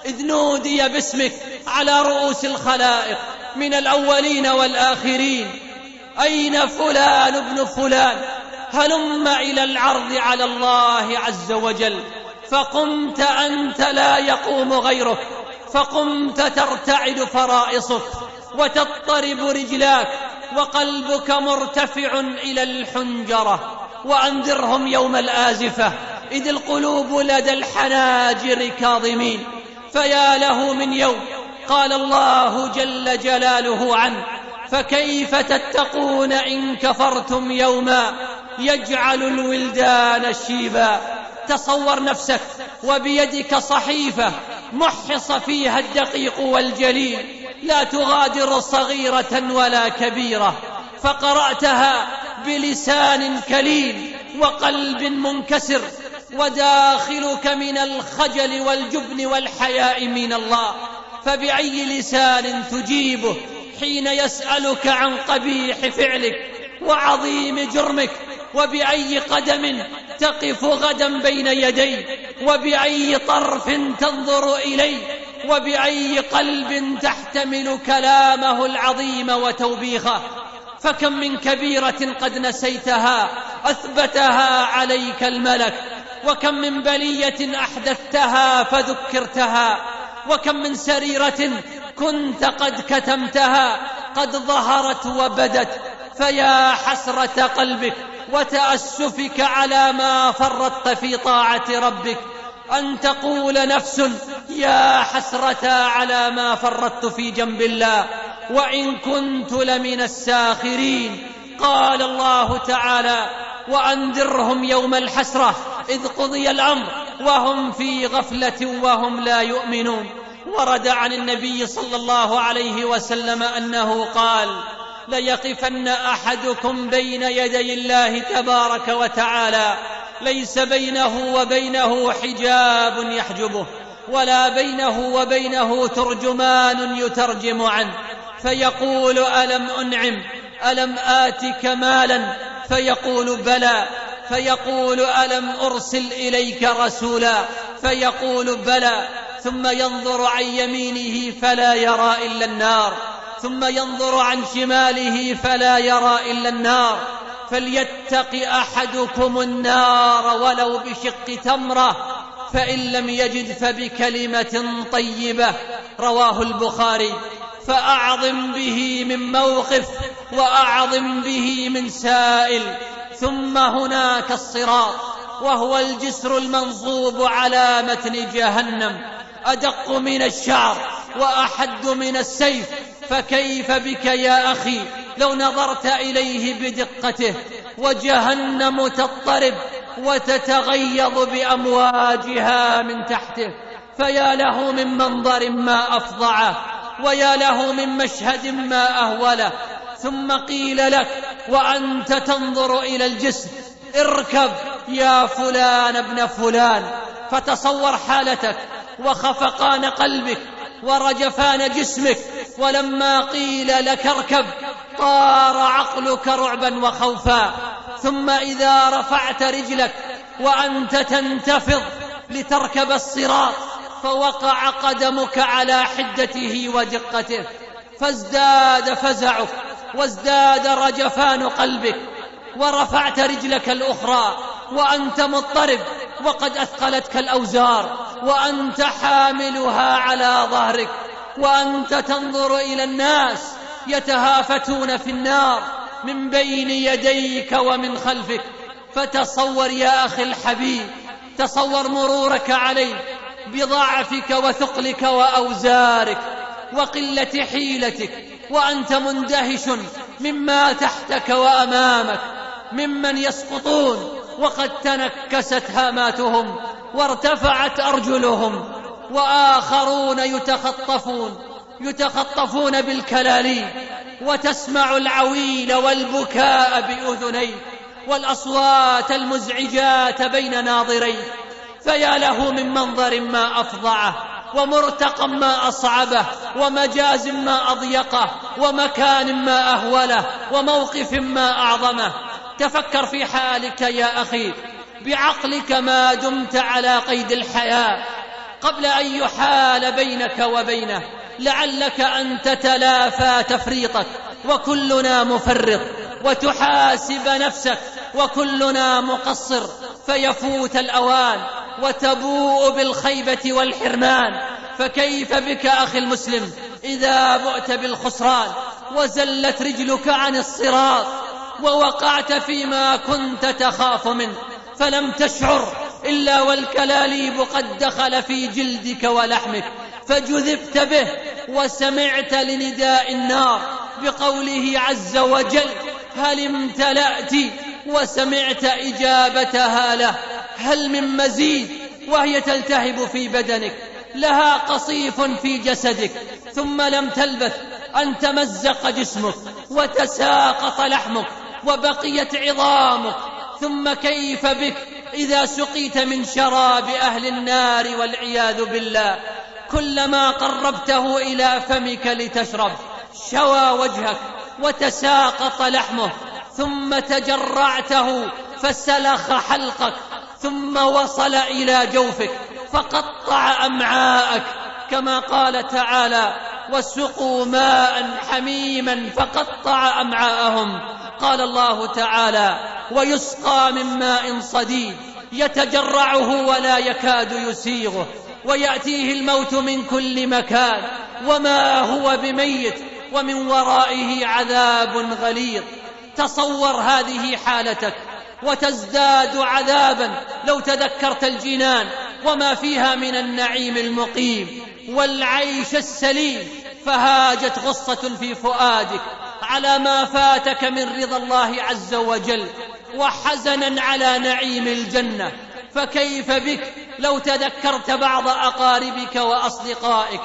إذ 0.05 0.27
نودي 0.27 0.89
باسمك 0.89 1.33
على 1.67 2.03
رؤوس 2.03 2.45
الخلائق 2.45 3.19
من 3.57 3.75
الأولين 3.75 4.47
والآخرين. 4.47 5.51
أين 6.23 6.67
فلان 6.67 7.35
ابن 7.35 7.65
فلان؟ 7.65 8.23
هلم 8.73 9.29
إلى 9.29 9.65
العرض 9.65 10.13
على 10.17 10.45
الله 10.45 11.19
عز 11.19 11.53
وجل. 11.53 12.05
فقمت 12.51 13.21
أنت 13.21 13.81
لا 13.81 14.19
يقوم 14.19 14.73
غيرك 14.73 15.19
فقمت 15.73 16.41
ترتعد 16.41 17.25
فرائصك 17.25 18.03
وتضطرب 18.55 19.47
رجلاك. 19.49 20.09
وقلبك 20.57 21.31
مرتفع 21.31 22.21
إلى 22.21 22.63
الحنجرة 22.63 23.89
وأنذرهم 24.05 24.87
يوم 24.87 25.17
الآزفة. 25.17 25.93
إذ 26.33 26.49
القلوب 26.49 27.19
لدى 27.19 27.53
الحناجر 27.53 28.71
كاظمين. 28.81 29.45
فيا 29.93 30.39
له 30.39 30.73
من 30.73 30.93
يوم. 30.93 31.21
قال 31.69 31.93
الله 31.93 32.69
جل 32.69 33.19
جلاله 33.19 33.97
عنه 33.97 34.25
فكيف 34.71 35.35
تتقون 35.35 36.33
إن 36.33 36.77
كفرتم 36.77 37.51
يوما 37.51 38.13
يجعل 38.59 39.23
الولدان 39.23 40.33
شيبا. 40.47 41.01
تصور 41.49 42.03
نفسك 42.03 42.41
وبيدك 42.85 43.59
صحيفة 43.59 44.33
محص 44.73 45.33
فيها 45.33 45.79
الدقيق 45.79 46.41
والجليل 46.41 47.47
لا 47.63 47.85
تغادر 47.85 48.61
صغيرة 48.61 49.53
ولا 49.53 49.89
كبيرة 49.89 50.57
فقرأتها 51.03 52.09
بلسان 52.47 53.41
كليل 53.41 54.17
وقلب 54.39 55.03
منكسر 55.03 55.81
وداخلك 56.33 57.47
من 57.47 57.79
الخجل 57.79 58.61
والجبن 58.61 59.27
والحياء 59.27 60.07
من 60.07 60.33
الله 60.33 60.75
فبأي 61.25 61.85
لسان 61.99 62.65
تجيبه 62.71 63.37
حين 63.81 64.07
يسألك 64.07 64.87
عن 64.87 65.17
قبيح 65.17 65.77
فعلك 65.77 66.35
وعظيم 66.83 67.71
جرمك 67.71 68.11
وبأي 68.55 69.19
قدم 69.19 69.83
تقف 70.19 70.65
غدا 70.65 71.19
بين 71.23 71.47
يديه 71.47 72.07
وبأي 72.43 73.19
طرف 73.19 73.71
تنظر 74.01 74.57
إليه 74.57 74.99
وبأي 75.49 76.19
قلب 76.19 76.99
تحتمل 77.03 77.79
كلامه 77.87 78.67
العظيم 78.67 79.31
وتوبيخه. 79.31 80.21
فكم 80.81 81.13
من 81.13 81.37
كبيرة 81.37 82.15
قد 82.21 82.39
نسيتها 82.39 83.29
أثبتها 83.65 84.65
عليك 84.65 85.23
الملك. 85.23 85.75
وكم 86.27 86.55
من 86.55 86.83
بلية 86.83 87.59
أحدثتها 87.59 88.63
فذكرتها. 88.63 89.79
وكم 90.31 90.57
من 90.57 90.75
سريرة 90.75 91.63
كنت 91.97 92.45
قد 92.45 92.81
كتمتها 92.89 93.79
قد 94.17 94.37
ظهرت 94.37 95.07
وبدت. 95.07 95.81
فيا 96.19 96.73
حسرة 96.73 97.43
قلبك 97.43 97.95
وتأسفك 98.33 99.41
على 99.41 99.93
ما 99.93 100.33
فرطت 100.33 100.89
في 100.89 101.17
طاعة 101.17 101.65
ربك. 101.71 102.19
أن 102.73 103.01
تقول 103.01 103.69
نفس 103.69 104.03
يا 104.49 105.03
حسرة 105.03 105.69
على 105.69 106.31
ما 106.31 106.55
فرطت 106.55 107.07
في 107.07 107.31
جنب 107.31 107.63
الله. 107.63 108.07
وإن 108.51 108.97
كنت 108.97 109.53
لمن 109.53 110.01
الساخرين. 110.01 111.33
قال 111.61 112.03
الله 112.03 112.59
تعالى 112.59 113.31
وأنذرهم 113.69 114.65
يوم 114.65 114.95
الحسرة 114.95 115.55
إذ 115.89 116.09
قضي 116.09 116.51
الأمر 116.51 116.87
وهم 117.21 117.73
في 117.73 118.07
غفلة 118.07 118.67
وهم 118.83 119.21
لا 119.21 119.41
يؤمنون. 119.41 120.11
ورد 120.59 120.89
عن 120.89 121.13
النبي 121.13 121.67
صلى 121.67 121.97
الله 121.97 122.41
عليه 122.41 122.85
وسلم 122.85 123.43
أنه 123.43 124.05
قال 124.05 124.49
ليقفن 125.09 125.89
أحدكم 125.89 126.91
بين 126.91 127.23
يدي 127.23 127.75
الله 127.75 128.19
تبارك 128.19 128.89
وتعالى. 128.89 129.77
ليس 130.21 130.59
بينه 130.59 131.35
وبينه 131.35 132.13
حجاب 132.13 133.11
يحجبه 133.11 133.67
ولا 134.09 134.49
بينه 134.49 134.99
وبينه 135.15 135.87
ترجمان 135.87 136.97
يترجم 136.97 137.63
عنه. 137.63 137.95
فيقول 138.43 139.19
ألم 139.19 139.71
أنعم؟ 139.71 140.23
ألم 140.67 140.97
آتك 140.99 141.67
مالا؟ 141.67 142.37
فيقول 142.69 143.37
بلى. 143.37 143.89
فيقول 144.29 145.01
ألم 145.01 145.51
أرسل 145.51 146.13
إليك 146.13 146.63
رسولا؟ 146.63 147.45
فيقول 147.83 148.57
بلى. 148.57 149.09
ثم 149.43 149.67
ينظر 149.67 150.27
عن 150.27 150.45
يمينه 150.45 151.35
فلا 151.43 151.75
يرى 151.75 152.17
إلا 152.27 152.45
النار. 152.45 152.97
ثم 153.43 153.65
ينظر 153.65 154.19
عن 154.19 154.45
شماله 154.55 155.35
فلا 155.35 155.79
يرى 155.79 156.31
إلا 156.31 156.49
النار. 156.49 156.99
فليتق 157.51 158.49
أحدكم 158.49 159.41
النار 159.41 160.43
ولو 160.43 160.79
بشق 160.79 161.43
تمرة 161.45 161.97
فإن 162.53 162.79
لم 162.79 163.09
يجد 163.09 163.53
فبكلمة 163.53 164.85
طيبة. 164.93 165.55
رواه 166.01 166.43
البخاري. 166.43 167.15
فأعظم 167.67 168.53
به 168.53 169.05
من 169.05 169.33
موقف 169.33 169.89
وأعظم 170.33 171.21
به 171.21 171.69
من 171.69 171.89
سائل. 171.91 172.63
ثم 173.21 173.59
هناك 173.59 174.33
الصراط 174.33 174.95
وهو 175.43 175.79
الجسر 175.79 176.39
المنصوب 176.39 177.23
على 177.23 177.83
متن 177.83 178.31
جهنم. 178.33 179.26
أدق 179.47 179.91
من 179.91 180.23
الشعر 180.23 180.77
وأحد 181.17 181.87
من 181.87 182.17
السيف 182.17 182.67
فكيف 183.09 183.73
بك 183.73 184.05
يا 184.05 184.53
أخي؟ 184.53 184.81
لو 185.19 185.35
نظرت 185.35 185.87
إليه 185.87 186.55
بدقته 186.55 187.35
وجهنم 187.79 188.89
تضطرب 188.89 189.55
وتتغيظ 189.99 191.19
بأمواجها 191.19 192.83
من 192.83 193.07
تحته 193.07 193.51
فيا 193.97 194.35
له 194.35 194.73
من 194.73 194.99
منظر 194.99 195.51
ما 195.51 195.97
أفظعه 195.97 196.57
ويا 197.05 197.37
له 197.37 197.73
من 197.73 197.89
مشهد 197.89 198.47
ما 198.47 199.01
أهوله 199.01 199.53
ثم 199.99 200.33
قيل 200.33 200.93
لك 200.93 201.09
وأنت 201.49 202.13
تنظر 202.13 202.81
إلى 202.81 203.07
الجسم 203.07 203.51
اركب 203.97 204.51
يا 204.89 205.27
فلان 205.27 205.97
ابن 205.97 206.27
فلان 206.27 206.85
فتصور 207.31 207.97
حالتك 207.97 208.57
وخفقان 208.99 209.85
قلبك 209.85 210.39
ورجفان 210.83 211.71
جسمك 211.71 212.19
ولما 212.59 213.21
قيل 213.21 213.85
لك 213.85 214.07
اركب 214.07 214.47
طار 214.99 215.57
عقلك 215.57 216.29
رعبا 216.29 216.87
وخوفا 216.89 217.53
ثم 218.03 218.31
إذا 218.31 218.89
رفعت 218.89 219.43
رجلك 219.43 219.95
وأنت 220.41 220.97
تنتفض 220.97 221.83
لتركب 222.31 222.93
الصراط 222.93 223.55
فوقع 224.03 224.71
قدمك 224.71 225.39
على 225.39 225.85
حدته 225.85 226.71
ودقته 226.75 227.45
فازداد 228.01 228.95
فزعك 228.95 229.49
وازداد 229.95 230.67
رجفان 230.67 231.49
قلبك 231.49 231.97
ورفعت 232.57 233.21
رجلك 233.21 233.69
الأخرى 233.69 234.39
وأنت 234.73 235.21
مضطرب 235.21 235.81
وقد 236.25 236.57
أثقلتك 236.57 237.17
الأوزار 237.17 238.07
وأنت 238.23 238.83
حاملها 238.83 239.97
على 239.97 240.47
ظهرك 240.51 240.89
وأنت 241.39 241.95
تنظر 241.95 242.57
إلى 242.57 242.85
الناس 242.85 243.53
يتهافتون 243.87 244.97
في 244.97 245.11
النار 245.11 245.63
من 246.05 246.31
بين 246.31 246.71
يديك 246.71 247.53
ومن 247.53 247.99
خلفك. 247.99 248.41
فتصور 248.95 249.71
يا 249.71 250.07
أخي 250.07 250.23
الحبيب 250.23 250.87
تصور 251.39 251.89
مرورك 251.89 252.51
عليه 252.51 252.95
بضعفك 253.47 254.31
وثقلك 254.31 255.03
وأوزارك 255.03 256.19
وقلة 256.73 257.47
حيلتك. 257.53 258.11
وأنت 258.51 258.93
مندهش 258.93 259.69
مما 260.21 260.73
تحتك 260.73 261.29
وأمامك 261.29 262.21
ممن 262.73 263.19
يسقطون 263.19 264.26
وقد 264.39 264.71
تنكست 264.85 265.71
هاماتهم 265.71 266.57
وارتفعت 266.95 267.81
أرجلهم 267.81 268.73
وآخرون 269.11 270.19
يتخطفون 270.19 271.39
يتخطفون 271.81 272.83
بالكلاليب 272.83 273.69
وتسمع 274.23 274.97
العويل 274.97 275.75
والبكاء 275.75 276.81
بأذنيك 276.81 277.55
والأصوات 278.09 279.11
المزعجات 279.11 280.23
بين 280.23 280.65
ناظريك 280.65 281.33
فيا 281.85 282.19
له 282.19 282.51
من 282.51 282.75
منظر 282.75 283.21
ما 283.21 283.61
أفظعه 283.61 284.37
ومرتقا 284.55 285.27
ما 285.27 285.69
أصعبه 285.69 286.25
ومجاز 286.57 287.29
ما 287.29 287.73
أضيقه 287.73 288.31
ومكان 288.59 289.45
ما 289.45 289.73
أهوله 289.73 290.25
وموقف 290.53 291.13
ما 291.13 291.51
أعظمه. 291.51 292.13
تفكر 292.59 293.07
في 293.07 293.25
حالك 293.25 293.81
يا 293.81 294.23
أخي 294.23 294.53
بعقلك 295.01 295.73
ما 295.73 296.15
دمت 296.15 296.57
على 296.57 296.99
قيد 296.99 297.33
الحياة. 297.33 298.05
قبل 298.61 298.87
أن 298.87 299.07
يحال 299.07 299.93
بينك 299.93 300.39
وبينه 300.39 301.03
لعلك 301.39 302.01
أن 302.01 302.43
تتلافى 302.43 303.43
تفريطك. 303.49 304.07
وكلنا 304.49 305.25
مفرط 305.25 305.81
وتحاسب 306.25 307.29
نفسك. 307.29 307.79
وكلنا 308.15 309.01
مقصر 309.01 309.67
فيفوت 310.07 310.77
الأوان 310.77 311.39
وتبوء 311.83 312.71
بالخيبة 312.71 313.53
والحرمان. 313.53 314.41
فكيف 314.79 315.35
بك 315.35 315.67
أخي 315.67 315.99
المسلم 315.99 316.53
إذا 316.85 317.37
بؤت 317.37 317.71
بالخسران؟ 317.71 318.49
وزلت 318.95 319.63
رجلك 319.63 320.09
عن 320.09 320.37
الصراط. 320.37 321.07
ووقعت 321.63 322.33
فيما 322.33 322.97
كنت 322.97 323.47
تخاف 323.47 324.09
منه 324.09 324.35
فلم 324.79 325.11
تشعر 325.11 325.73
إلا 326.05 326.43
والكلاليب 326.43 327.41
قد 327.41 327.79
دخل 327.79 328.23
في 328.23 328.47
جلدك 328.47 329.05
ولحمك 329.05 329.65
فجذبت 330.09 330.79
به 330.79 331.09
وسمعت 331.49 332.35
لنداء 332.35 333.13
النار 333.13 333.61
بقوله 334.03 334.73
عز 334.81 335.17
وجل 335.17 335.71
هل 336.17 336.47
امتلأت؟ 336.47 337.33
وسمعت 337.87 338.65
إجابتها 338.65 339.97
له 339.97 340.15
هل 340.57 340.89
من 340.89 341.17
مزيد؟ 341.17 341.69
وهي 342.09 342.41
تلتهب 342.41 343.09
في 343.13 343.29
بدنك 343.29 343.73
لها 344.15 344.57
قصيف 344.57 345.21
في 345.21 345.59
جسدك 345.59 346.11
ثم 346.55 346.83
لم 346.83 347.11
تلبث 347.11 347.57
أن 347.97 348.19
تمزق 348.19 348.91
جسمك 348.91 349.35
وتساقط 349.71 350.81
لحمك. 350.81 351.27
وبقيت 351.65 352.35
عظامك. 352.35 353.17
ثم 353.61 353.93
كيف 353.93 354.47
بك؟ 354.47 354.75
إذا 355.15 355.47
سقيت 355.47 355.99
من 355.99 356.25
شراب 356.25 356.89
أهل 356.89 357.27
النار 357.27 357.97
والعياذ 357.99 358.65
بالله. 358.65 359.19
كلما 359.71 360.31
قربته 360.31 361.17
إلى 361.17 361.61
فمك 361.69 362.07
لتشرب. 362.07 362.73
شوى 363.31 363.71
وجهك 363.71 364.17
وتساقط 364.63 365.63
لحمه. 365.63 366.11
ثم 366.57 366.99
تجرعته 366.99 368.29
فسلخ 368.63 369.33
حلقك. 369.33 369.95
ثم 370.43 370.77
وصل 370.77 371.35
إلى 371.35 371.87
جوفك. 371.87 372.31
فقطع 372.73 373.67
أمعاءك. 373.67 374.43
كما 374.91 375.19
قال 375.19 375.69
تعالى 375.69 376.35
وسقوا 376.73 377.45
ماء 377.45 378.19
حميما 378.31 379.11
فقطع 379.17 380.01
أمعاءهم. 380.01 380.96
قال 381.21 381.41
الله 381.41 381.87
تعالى 381.87 382.59
ويسقى 382.91 383.73
من 383.73 383.85
ماء 383.99 384.41
صديد 384.41 384.97
يتجرعه 385.33 386.47
ولا 386.47 386.79
يكاد 386.79 387.33
يسيغه 387.33 388.07
ويأتيه 388.45 389.13
الموت 389.13 389.55
من 389.55 389.85
كل 389.85 390.27
مكان 390.27 390.83
وما 391.27 391.81
هو 391.81 392.17
بميت 392.17 392.75
ومن 393.13 393.47
ورائه 393.47 394.27
عذاب 394.27 394.97
غليظ. 395.23 395.63
تصور 396.17 396.71
هذه 396.71 397.37
حالتك 397.37 397.95
وتزداد 398.43 399.37
عذابا 399.37 400.11
لو 400.49 400.61
تذكرت 400.61 401.25
الجنان 401.25 401.87
وما 402.25 402.55
فيها 402.55 402.95
من 402.95 403.17
النعيم 403.17 403.77
المقيم. 403.77 404.63
والعيش 404.89 405.75
السليم 405.75 406.49
فهاجت 406.87 407.59
غصة 407.59 408.17
في 408.21 408.35
فؤادك. 408.35 409.01
على 409.43 409.79
ما 409.79 410.05
فاتك 410.05 410.65
من 410.65 411.03
رضا 411.03 411.17
الله 411.17 411.63
عز 411.63 411.95
وجل 411.95 412.47
وحزنا 412.95 413.83
على 413.83 414.19
نعيم 414.19 414.67
الجنة. 414.67 415.33
فكيف 415.75 416.31
بك 416.31 416.75
لو 416.99 417.19
تذكرت 417.19 417.91
بعض 417.91 418.29
أقاربك 418.29 419.17
وأصدقائك 419.17 420.21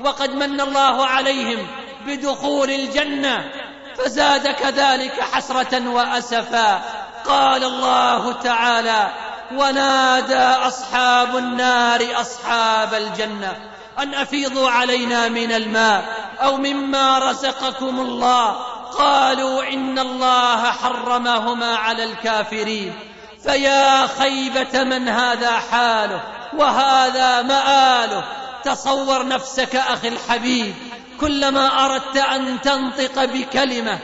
وقد 0.00 0.34
من 0.34 0.60
الله 0.60 1.06
عليهم 1.06 1.66
بدخول 2.06 2.70
الجنة 2.70 3.50
فزادك 3.98 4.62
ذلك 4.62 5.20
حسرة 5.32 5.88
وأسفا. 5.88 6.82
قال 7.26 7.64
الله 7.64 8.32
تعالى 8.32 9.12
ونادى 9.52 10.66
أصحاب 10.66 11.36
النار 11.36 12.20
أصحاب 12.20 12.94
الجنة 12.94 13.70
أن 13.98 14.14
أفيضوا 14.14 14.70
علينا 14.70 15.28
من 15.28 15.52
الماء 15.52 16.30
أو 16.42 16.56
مما 16.56 17.18
رزقكم 17.18 18.00
الله. 18.00 18.50
قالوا 18.98 19.62
إن 19.62 19.98
الله 19.98 20.70
حرمهما 20.70 21.76
على 21.76 22.04
الكافرين. 22.04 22.94
فيا 23.42 24.06
خيبة 24.06 24.84
من 24.84 25.08
هذا 25.08 25.52
حاله 25.52 26.22
وهذا 26.56 27.42
مآله. 27.42 28.24
تصور 28.64 29.28
نفسك 29.28 29.76
أخي 29.76 30.08
الحبيب. 30.08 30.74
كلما 31.20 31.84
أردت 31.84 32.16
أن 32.16 32.60
تنطق 32.60 33.24
بكلمة 33.24 33.98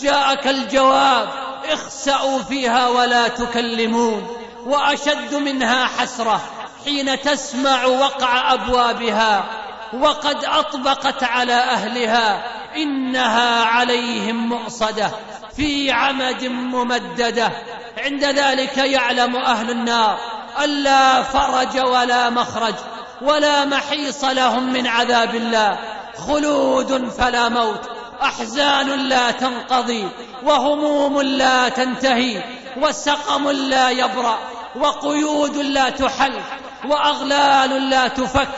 جاءك 0.00 0.46
الجواب 0.46 1.28
اخسأوا 1.70 2.38
فيها 2.38 2.88
ولا 2.88 3.28
تكلمون. 3.28 4.36
وأشد 4.66 5.34
منها 5.34 5.86
حسرة. 5.86 6.40
حين 6.84 7.20
تسمع 7.20 7.84
وقع 7.84 8.52
أبوابها 8.54 9.44
وقد 9.92 10.44
أطبقت 10.44 11.24
على 11.24 11.54
أهلها 11.54 12.42
إنها 12.76 13.64
عليهم 13.64 14.48
مؤصدة 14.48 15.10
في 15.56 15.90
عمد 15.92 16.44
ممددة. 16.44 17.52
عند 17.98 18.24
ذلك 18.24 18.76
يعلم 18.76 19.36
أهل 19.36 19.70
النار 19.70 20.18
ألا 20.64 21.22
فرج 21.22 21.78
ولا 21.78 22.30
مخرج 22.30 22.74
ولا 23.22 23.64
محيص 23.64 24.24
لهم 24.24 24.72
من 24.72 24.86
عذاب 24.86 25.34
الله. 25.34 25.78
خلود 26.26 27.08
فلا 27.08 27.48
موت 27.48 27.90
أحزان 28.22 29.08
لا 29.08 29.30
تنقضي 29.30 30.08
وهموم 30.42 31.20
لا 31.22 31.68
تنتهي 31.68 32.42
وسقم 32.76 33.50
لا 33.50 33.90
يبرأ. 33.90 34.38
وقيود 34.76 35.56
لا 35.56 35.90
تحل 35.90 36.40
وأغلال 36.88 37.90
لا 37.90 38.08
تفك 38.08 38.48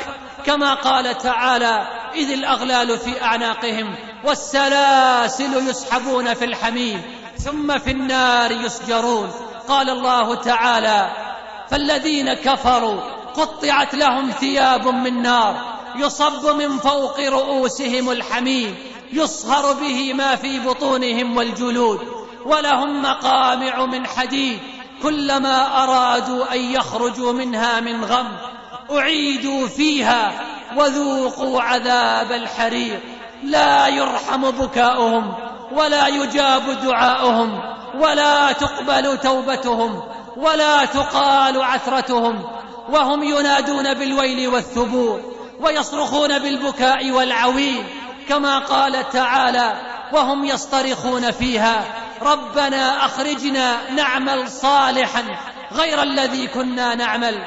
كما 0.47 0.75
قال 0.75 1.19
تعالى 1.19 1.87
إذ 2.15 2.31
الأغلال 2.31 2.99
في 2.99 3.23
أعناقهم 3.23 3.95
والسلاسل 4.25 5.69
يسحبون 5.69 6.35
في 6.35 6.45
الحميم 6.45 7.03
ثم 7.39 7.79
في 7.79 7.91
النار 7.91 8.51
يسجرون 8.51 9.31
قال 9.69 9.91
الله 9.91 10.35
تعالى 10.35 11.11
فالذين 11.71 12.35
كفروا 12.35 13.01
قطعت 13.35 13.95
لهم 13.95 14.31
ثياب 14.31 14.89
من 14.89 15.23
نار 15.23 15.55
يصب 15.97 16.47
من 16.57 16.79
فوق 16.79 17.21
رؤوسهم 17.21 18.11
الحميم 18.11 18.77
يصهر 19.13 19.73
به 19.73 20.15
ما 20.15 20.37
في 20.37 20.61
بطونهم 20.61 21.37
والجلود 21.37 22.01
ولهم 22.45 23.03
مقامع 23.03 23.85
من 23.85 24.07
حديد 24.07 24.59
كلما 25.03 25.83
أرادوا 25.85 26.55
أن 26.55 26.61
يخرجوا 26.61 27.33
منها 27.33 27.81
من 27.81 28.05
غم 28.05 28.29
أعيدوا 28.91 29.69
فيها 29.69 30.33
وذوقوا 30.77 31.63
عذاب 31.63 32.33
الحريق. 32.33 33.01
لا 33.45 33.89
يرحم 33.89 34.51
بكاؤهم 34.51 35.35
ولا 35.73 36.09
يجاب 36.09 36.63
دعاؤهم 36.83 37.61
ولا 38.01 38.53
تقبل 38.53 39.19
توبتهم 39.19 40.03
ولا 40.37 40.85
تقال 40.85 41.63
عثرتهم 41.63 42.43
وهم 42.89 43.23
ينادون 43.23 43.95
بالويل 43.95 44.49
والثبور 44.49 45.21
ويصرخون 45.61 46.39
بالبكاء 46.39 47.11
والعويل. 47.11 47.85
كما 48.29 48.59
قال 48.59 49.09
تعالى 49.09 49.73
وهم 50.13 50.45
يصطرخون 50.45 51.31
فيها 51.31 51.85
ربنا 52.23 53.07
أخرجنا 53.07 53.91
نعمل 53.91 54.51
صالحا 54.51 55.25
غير 55.73 56.03
الذي 56.03 56.47
كنا 56.47 56.95
نعمل. 56.95 57.39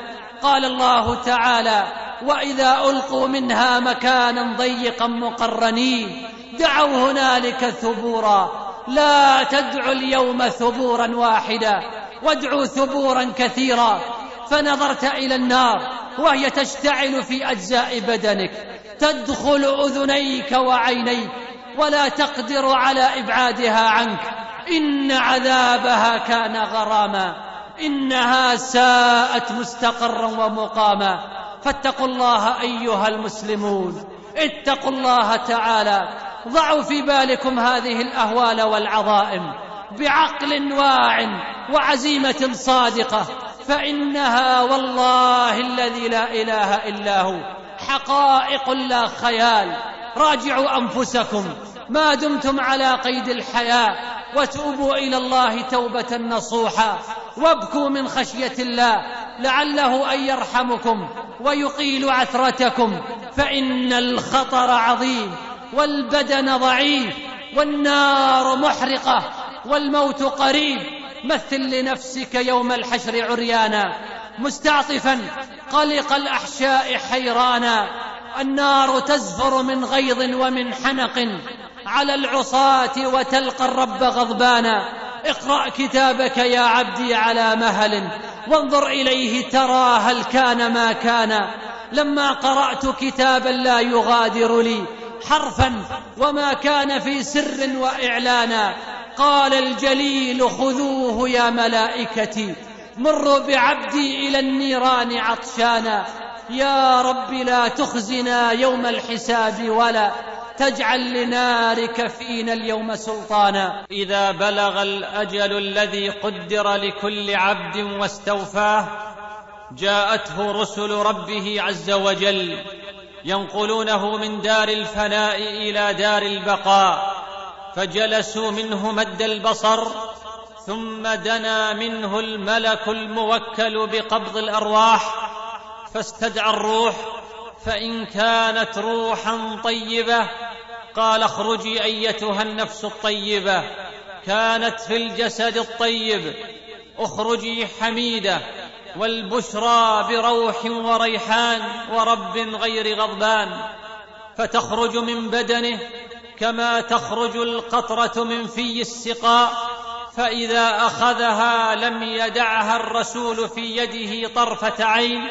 قال 0.41 0.65
الله 0.65 1.23
تعالى 1.23 1.83
وإذا 2.25 2.77
ألقوا 2.89 3.27
منها 3.27 3.79
مكانا 3.79 4.55
ضيقا 4.57 5.07
مقرنين 5.07 6.27
دعوا 6.59 7.11
هنالك 7.11 7.69
ثبورا. 7.69 8.65
لا 8.87 9.43
تدعوا 9.43 9.91
اليوم 9.91 10.49
ثبورا 10.49 11.15
واحدا 11.15 11.81
وادعوا 12.23 12.65
ثبورا 12.65 13.31
كثيرا. 13.37 14.01
فنظرت 14.49 15.03
إلى 15.03 15.35
النار 15.35 15.81
وهي 16.19 16.49
تشتعل 16.49 17.23
في 17.23 17.51
أجزاء 17.51 17.99
بدنك. 17.99 18.74
تدخل 18.99 19.65
أذنيك 19.85 20.51
وعينيك 20.51 21.29
ولا 21.77 22.07
تقدر 22.07 22.71
على 22.71 23.19
إبعادها 23.19 23.89
عنك. 23.89 24.19
إن 24.71 25.11
عذابها 25.11 26.17
كان 26.17 26.57
غراما. 26.57 27.35
إنها 27.81 28.55
ساءت 28.55 29.51
مستقرا 29.51 30.25
ومقاما. 30.25 31.19
فاتقوا 31.63 32.07
الله 32.07 32.61
أيها 32.61 33.07
المسلمون. 33.07 34.03
اتقوا 34.37 34.91
الله 34.91 35.35
تعالى. 35.35 36.07
ضعوا 36.47 36.81
في 36.81 37.01
بالكم 37.01 37.59
هذه 37.59 38.01
الأهوال 38.01 38.61
والعظائم. 38.61 39.53
بعقل 39.99 40.73
واع 40.73 41.19
وعزيمة 41.73 42.49
صادقة. 42.51 43.25
فإنها 43.67 44.61
والله 44.61 45.59
الذي 45.59 46.07
لا 46.07 46.31
إله 46.31 46.75
إلا 46.75 47.21
هو. 47.21 47.64
حقائق 47.89 48.69
لا 48.69 49.07
خيال. 49.07 49.77
راجعوا 50.17 50.77
أنفسكم. 50.77 51.45
ما 51.89 52.13
دمتم 52.13 52.59
على 52.59 52.91
قيد 52.91 53.27
الحياة. 53.27 53.95
وتوبوا 54.35 54.95
إلى 54.95 55.17
الله 55.17 55.61
توبة 55.61 56.17
نصوحا 56.17 56.99
وابكوا 57.37 57.89
من 57.89 58.07
خشية 58.07 58.53
الله. 58.59 59.01
لعله 59.39 60.13
أن 60.13 60.19
يرحمكم 60.19 61.09
ويقيل 61.41 62.09
عثرتكم. 62.09 63.01
فإن 63.37 63.93
الخطر 63.93 64.71
عظيم. 64.71 65.35
والبدن 65.73 66.57
ضعيف. 66.57 67.15
والنار 67.57 68.55
محرقة. 68.55 69.23
والموت 69.65 70.23
قريب. 70.23 70.81
مثل 71.23 71.61
لنفسك 71.61 72.35
يوم 72.35 72.71
الحشر 72.71 73.31
عريانا. 73.31 73.93
مستعطفا. 74.39 75.19
قلق 75.73 76.13
الأحشاء 76.13 76.97
حيرانا. 76.97 77.87
النار 78.41 78.99
تزفر 78.99 79.63
من 79.63 79.85
غيظ 79.85 80.35
ومن 80.35 80.73
حنق. 80.73 81.39
على 81.85 82.15
العصاة 82.15 83.07
وتلقى 83.07 83.65
الرب 83.65 84.03
غضبانا. 84.03 84.89
اقرأ 85.25 85.69
كتابك 85.69 86.37
يا 86.37 86.61
عبدي 86.61 87.15
على 87.15 87.55
مهل. 87.55 88.07
وانظر 88.47 88.87
إليه 88.87 89.49
ترى 89.49 89.99
هل 89.99 90.23
كان 90.23 90.73
ما 90.73 90.91
كان. 90.91 91.47
لما 91.91 92.31
قرأت 92.31 92.85
كتابا 92.99 93.49
لا 93.49 93.79
يغادر 93.79 94.61
لي 94.61 94.83
حرفا. 95.29 95.73
وما 96.17 96.53
كان 96.53 96.99
في 96.99 97.23
سر 97.23 97.69
وإعلانا. 97.77 98.73
قال 99.17 99.53
الجليل 99.53 100.49
خذوه 100.49 101.29
يا 101.29 101.49
ملائكتي. 101.49 102.55
مروا 102.97 103.39
بعبدي 103.39 104.27
إلى 104.27 104.39
النيران 104.39 105.17
عطشانا. 105.17 106.05
يا 106.49 107.01
رب 107.01 107.33
لا 107.33 107.67
تخزنا 107.67 108.51
يوم 108.51 108.85
الحساب 108.85 109.69
ولا 109.69 110.11
تجعل 110.57 111.13
لنارك 111.13 112.07
فينا 112.07 112.53
اليوم 112.53 112.95
سلطانا. 112.95 113.85
إذا 113.91 114.31
بلغ 114.31 114.81
الأجل 114.81 115.57
الذي 115.57 116.09
قدر 116.09 116.75
لكل 116.75 117.35
عبد 117.35 117.77
واستوفاه 117.77 118.87
جاءته 119.71 120.51
رسل 120.61 120.91
ربه 120.91 121.61
عز 121.61 121.91
وجل 121.91 122.57
ينقلونه 123.25 124.17
من 124.17 124.41
دار 124.41 124.67
الفناء 124.67 125.37
إلى 125.37 125.93
دار 125.93 126.21
البقاء 126.21 127.15
فجلسوا 127.75 128.51
منه 128.51 128.91
مد 128.91 129.21
البصر 129.21 129.87
ثم 130.65 131.07
دنا 131.07 131.73
منه 131.73 132.19
الملك 132.19 132.87
الموكل 132.87 133.87
بقبض 133.87 134.37
الأرواح 134.37 135.31
فاستدعى 135.93 136.49
الروح 136.49 136.95
فإن 137.65 138.05
كانت 138.05 138.77
روحا 138.77 139.61
طيبة 139.63 140.29
قال 140.95 141.23
اخرجي 141.23 141.83
أيتها 141.83 142.41
النفس 142.41 142.85
الطيبة 142.85 143.63
كانت 144.25 144.79
في 144.79 144.97
الجسد 144.97 145.57
الطيب 145.57 146.33
اخرجي 146.97 147.67
حميدة 147.67 148.39
والبشرى 148.97 150.07
بروح 150.09 150.65
وريحان 150.65 151.61
ورب 151.93 152.37
غير 152.37 152.99
غضبان 153.01 153.59
فتخرج 154.37 154.97
من 154.97 155.29
بدنه 155.29 155.79
كما 156.39 156.81
تخرج 156.81 157.37
القطرة 157.37 158.23
من 158.23 158.47
في 158.47 158.81
السقاء 158.81 159.74
فإذا 160.17 160.69
أخذها 160.77 161.75
لم 161.75 162.03
يدعها 162.03 162.75
الرسول 162.75 163.49
في 163.49 163.77
يده 163.77 164.27
طرفة 164.27 164.85
عين 164.85 165.27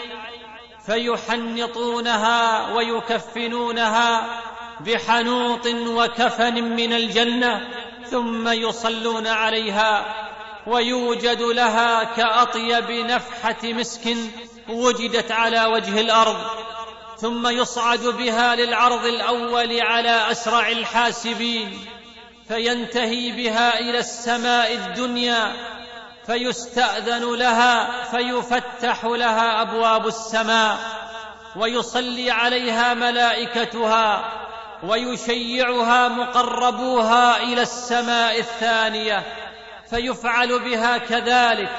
فيحنطونها 0.86 2.68
ويكفنونها 2.74 4.40
بحنوط 4.80 5.66
وكفن 5.66 6.54
من 6.64 6.92
الجنة 6.92 7.68
ثم 8.10 8.48
يصلون 8.48 9.26
عليها 9.26 10.14
ويوجد 10.66 11.42
لها 11.42 12.04
كأطيب 12.04 12.90
نفحة 12.90 13.56
مسك 13.62 14.16
وجدت 14.68 15.32
على 15.32 15.64
وجه 15.64 16.00
الأرض 16.00 16.36
ثم 17.16 17.46
يصعد 17.46 18.00
بها 18.00 18.54
للعرض 18.54 19.04
الأول 19.04 19.80
على 19.80 20.30
أسرع 20.30 20.68
الحاسبين. 20.68 21.86
فينتهي 22.48 23.32
بها 23.32 23.78
إلى 23.78 23.98
السماء 23.98 24.74
الدنيا 24.74 25.52
فيستأذن 26.26 27.34
لها 27.34 28.04
فيفتح 28.04 29.04
لها 29.04 29.62
أبواب 29.62 30.06
السماء 30.06 30.78
ويصلي 31.56 32.30
عليها 32.30 32.94
ملائكتها 32.94 34.32
ويشيعها 34.82 36.08
مقربوها 36.08 37.42
إلى 37.42 37.62
السماء 37.62 38.38
الثانية 38.38 39.22
فيفعل 39.90 40.58
بها 40.58 40.98
كذلك 40.98 41.70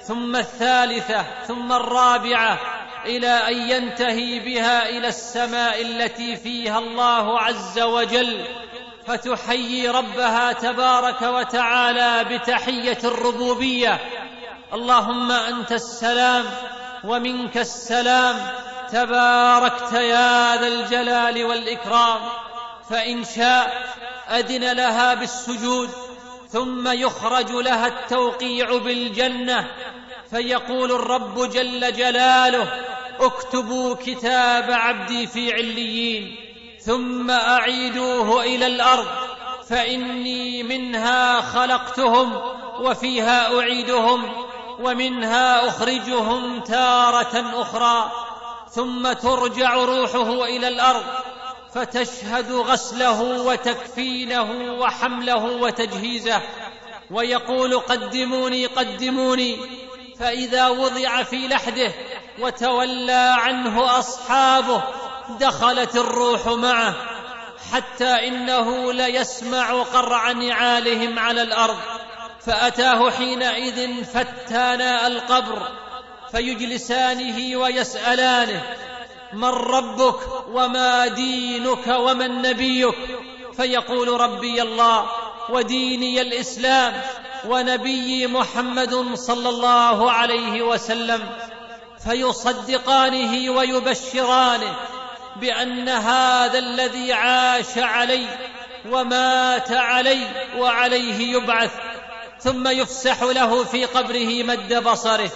ثم 0.00 0.36
الثالثة 0.36 1.24
ثم 1.46 1.72
الرابعة 1.72 2.60
إلى 3.06 3.28
أن 3.28 3.54
ينتهي 3.70 4.40
بها 4.40 4.88
إلى 4.88 5.08
السماء 5.08 5.82
التي 5.82 6.36
فيها 6.36 6.78
الله 6.78 7.40
عز 7.40 7.80
وجل. 7.80 8.63
فتحيي 9.06 9.88
ربها 9.88 10.52
تبارك 10.52 11.22
وتعالى 11.22 12.24
بتحية 12.24 12.98
الربوبية. 13.04 14.00
اللهم 14.74 15.32
أنت 15.32 15.72
السلام 15.72 16.44
ومنك 17.04 17.58
السلام. 17.58 18.36
تباركت 18.92 19.92
يا 19.92 20.56
ذا 20.56 20.66
الجلال 20.66 21.44
والإكرام. 21.44 22.20
فإن 22.90 23.24
شاء 23.24 23.94
اذن 24.30 24.72
لها 24.72 25.14
بالسجود 25.14 25.90
ثم 26.48 26.88
يخرج 26.88 27.50
لها 27.50 27.86
التوقيع 27.86 28.76
بالجنة. 28.78 29.70
فيقول 30.30 30.92
الرب 30.92 31.50
جل 31.50 31.92
جلاله 31.92 32.84
اكتبوا 33.20 33.94
كتاب 33.94 34.70
عبدي 34.70 35.26
في 35.26 35.52
عليين. 35.52 36.43
ثم 36.84 37.30
أعيدوه 37.30 38.42
إلى 38.42 38.66
الأرض 38.66 39.06
فإني 39.68 40.62
منها 40.62 41.40
خلقتهم 41.40 42.36
وفيها 42.80 43.58
أعيدهم 43.58 44.32
ومنها 44.80 45.68
أخرجهم 45.68 46.60
تارة 46.60 47.60
أخرى 47.60 48.12
ثم 48.70 49.12
ترجع 49.12 49.74
روحه 49.74 50.44
إلى 50.44 50.68
الأرض 50.68 51.04
فتشهد 51.74 52.52
غسله 52.52 53.22
وتكفينه 53.22 54.74
وحمله 54.78 55.44
وتجهيزه 55.44 56.42
ويقول 57.10 57.78
قدموني 57.78 58.66
قدموني 58.66 59.56
فإذا 60.18 60.68
وضع 60.68 61.22
في 61.22 61.48
لحده 61.48 61.92
وتولى 62.40 63.36
عنه 63.38 63.98
أصحابه 63.98 64.82
دخلت 65.28 65.96
الروح 65.96 66.46
معه 66.46 66.94
حتى 67.72 68.28
إنه 68.28 68.92
ليسمع 68.92 69.82
قرع 69.82 70.32
نعالهم 70.32 71.18
على 71.18 71.42
الأرض. 71.42 71.78
فأتاه 72.46 73.10
حينئذ 73.10 74.04
فتانا 74.04 75.06
القبر 75.06 75.68
فيجلسانه 76.32 77.56
ويسألانه 77.56 78.62
من 79.32 79.48
ربك 79.48 80.18
وما 80.48 81.06
دينك 81.06 81.86
ومن 81.86 82.42
نبيك؟ 82.42 82.94
فيقول 83.56 84.20
ربي 84.20 84.62
الله 84.62 85.06
وديني 85.50 86.20
الإسلام 86.20 87.00
ونبيي 87.48 88.26
محمد 88.26 89.14
صلى 89.14 89.48
الله 89.48 90.12
عليه 90.12 90.62
وسلم. 90.62 91.28
فيصدقانه 92.04 93.50
ويبشرانه 93.50 94.76
بأن 95.36 95.88
هذا 95.88 96.58
الذي 96.58 97.12
عاش 97.12 97.78
عليه 97.78 98.38
ومات 98.90 99.72
عليه 99.72 100.56
وعليه 100.56 101.36
يبعث 101.36 101.70
ثم 102.40 102.68
يفسح 102.68 103.22
له 103.22 103.64
في 103.64 103.84
قبره 103.84 104.42
مد 104.42 104.74
بصره 104.74 105.30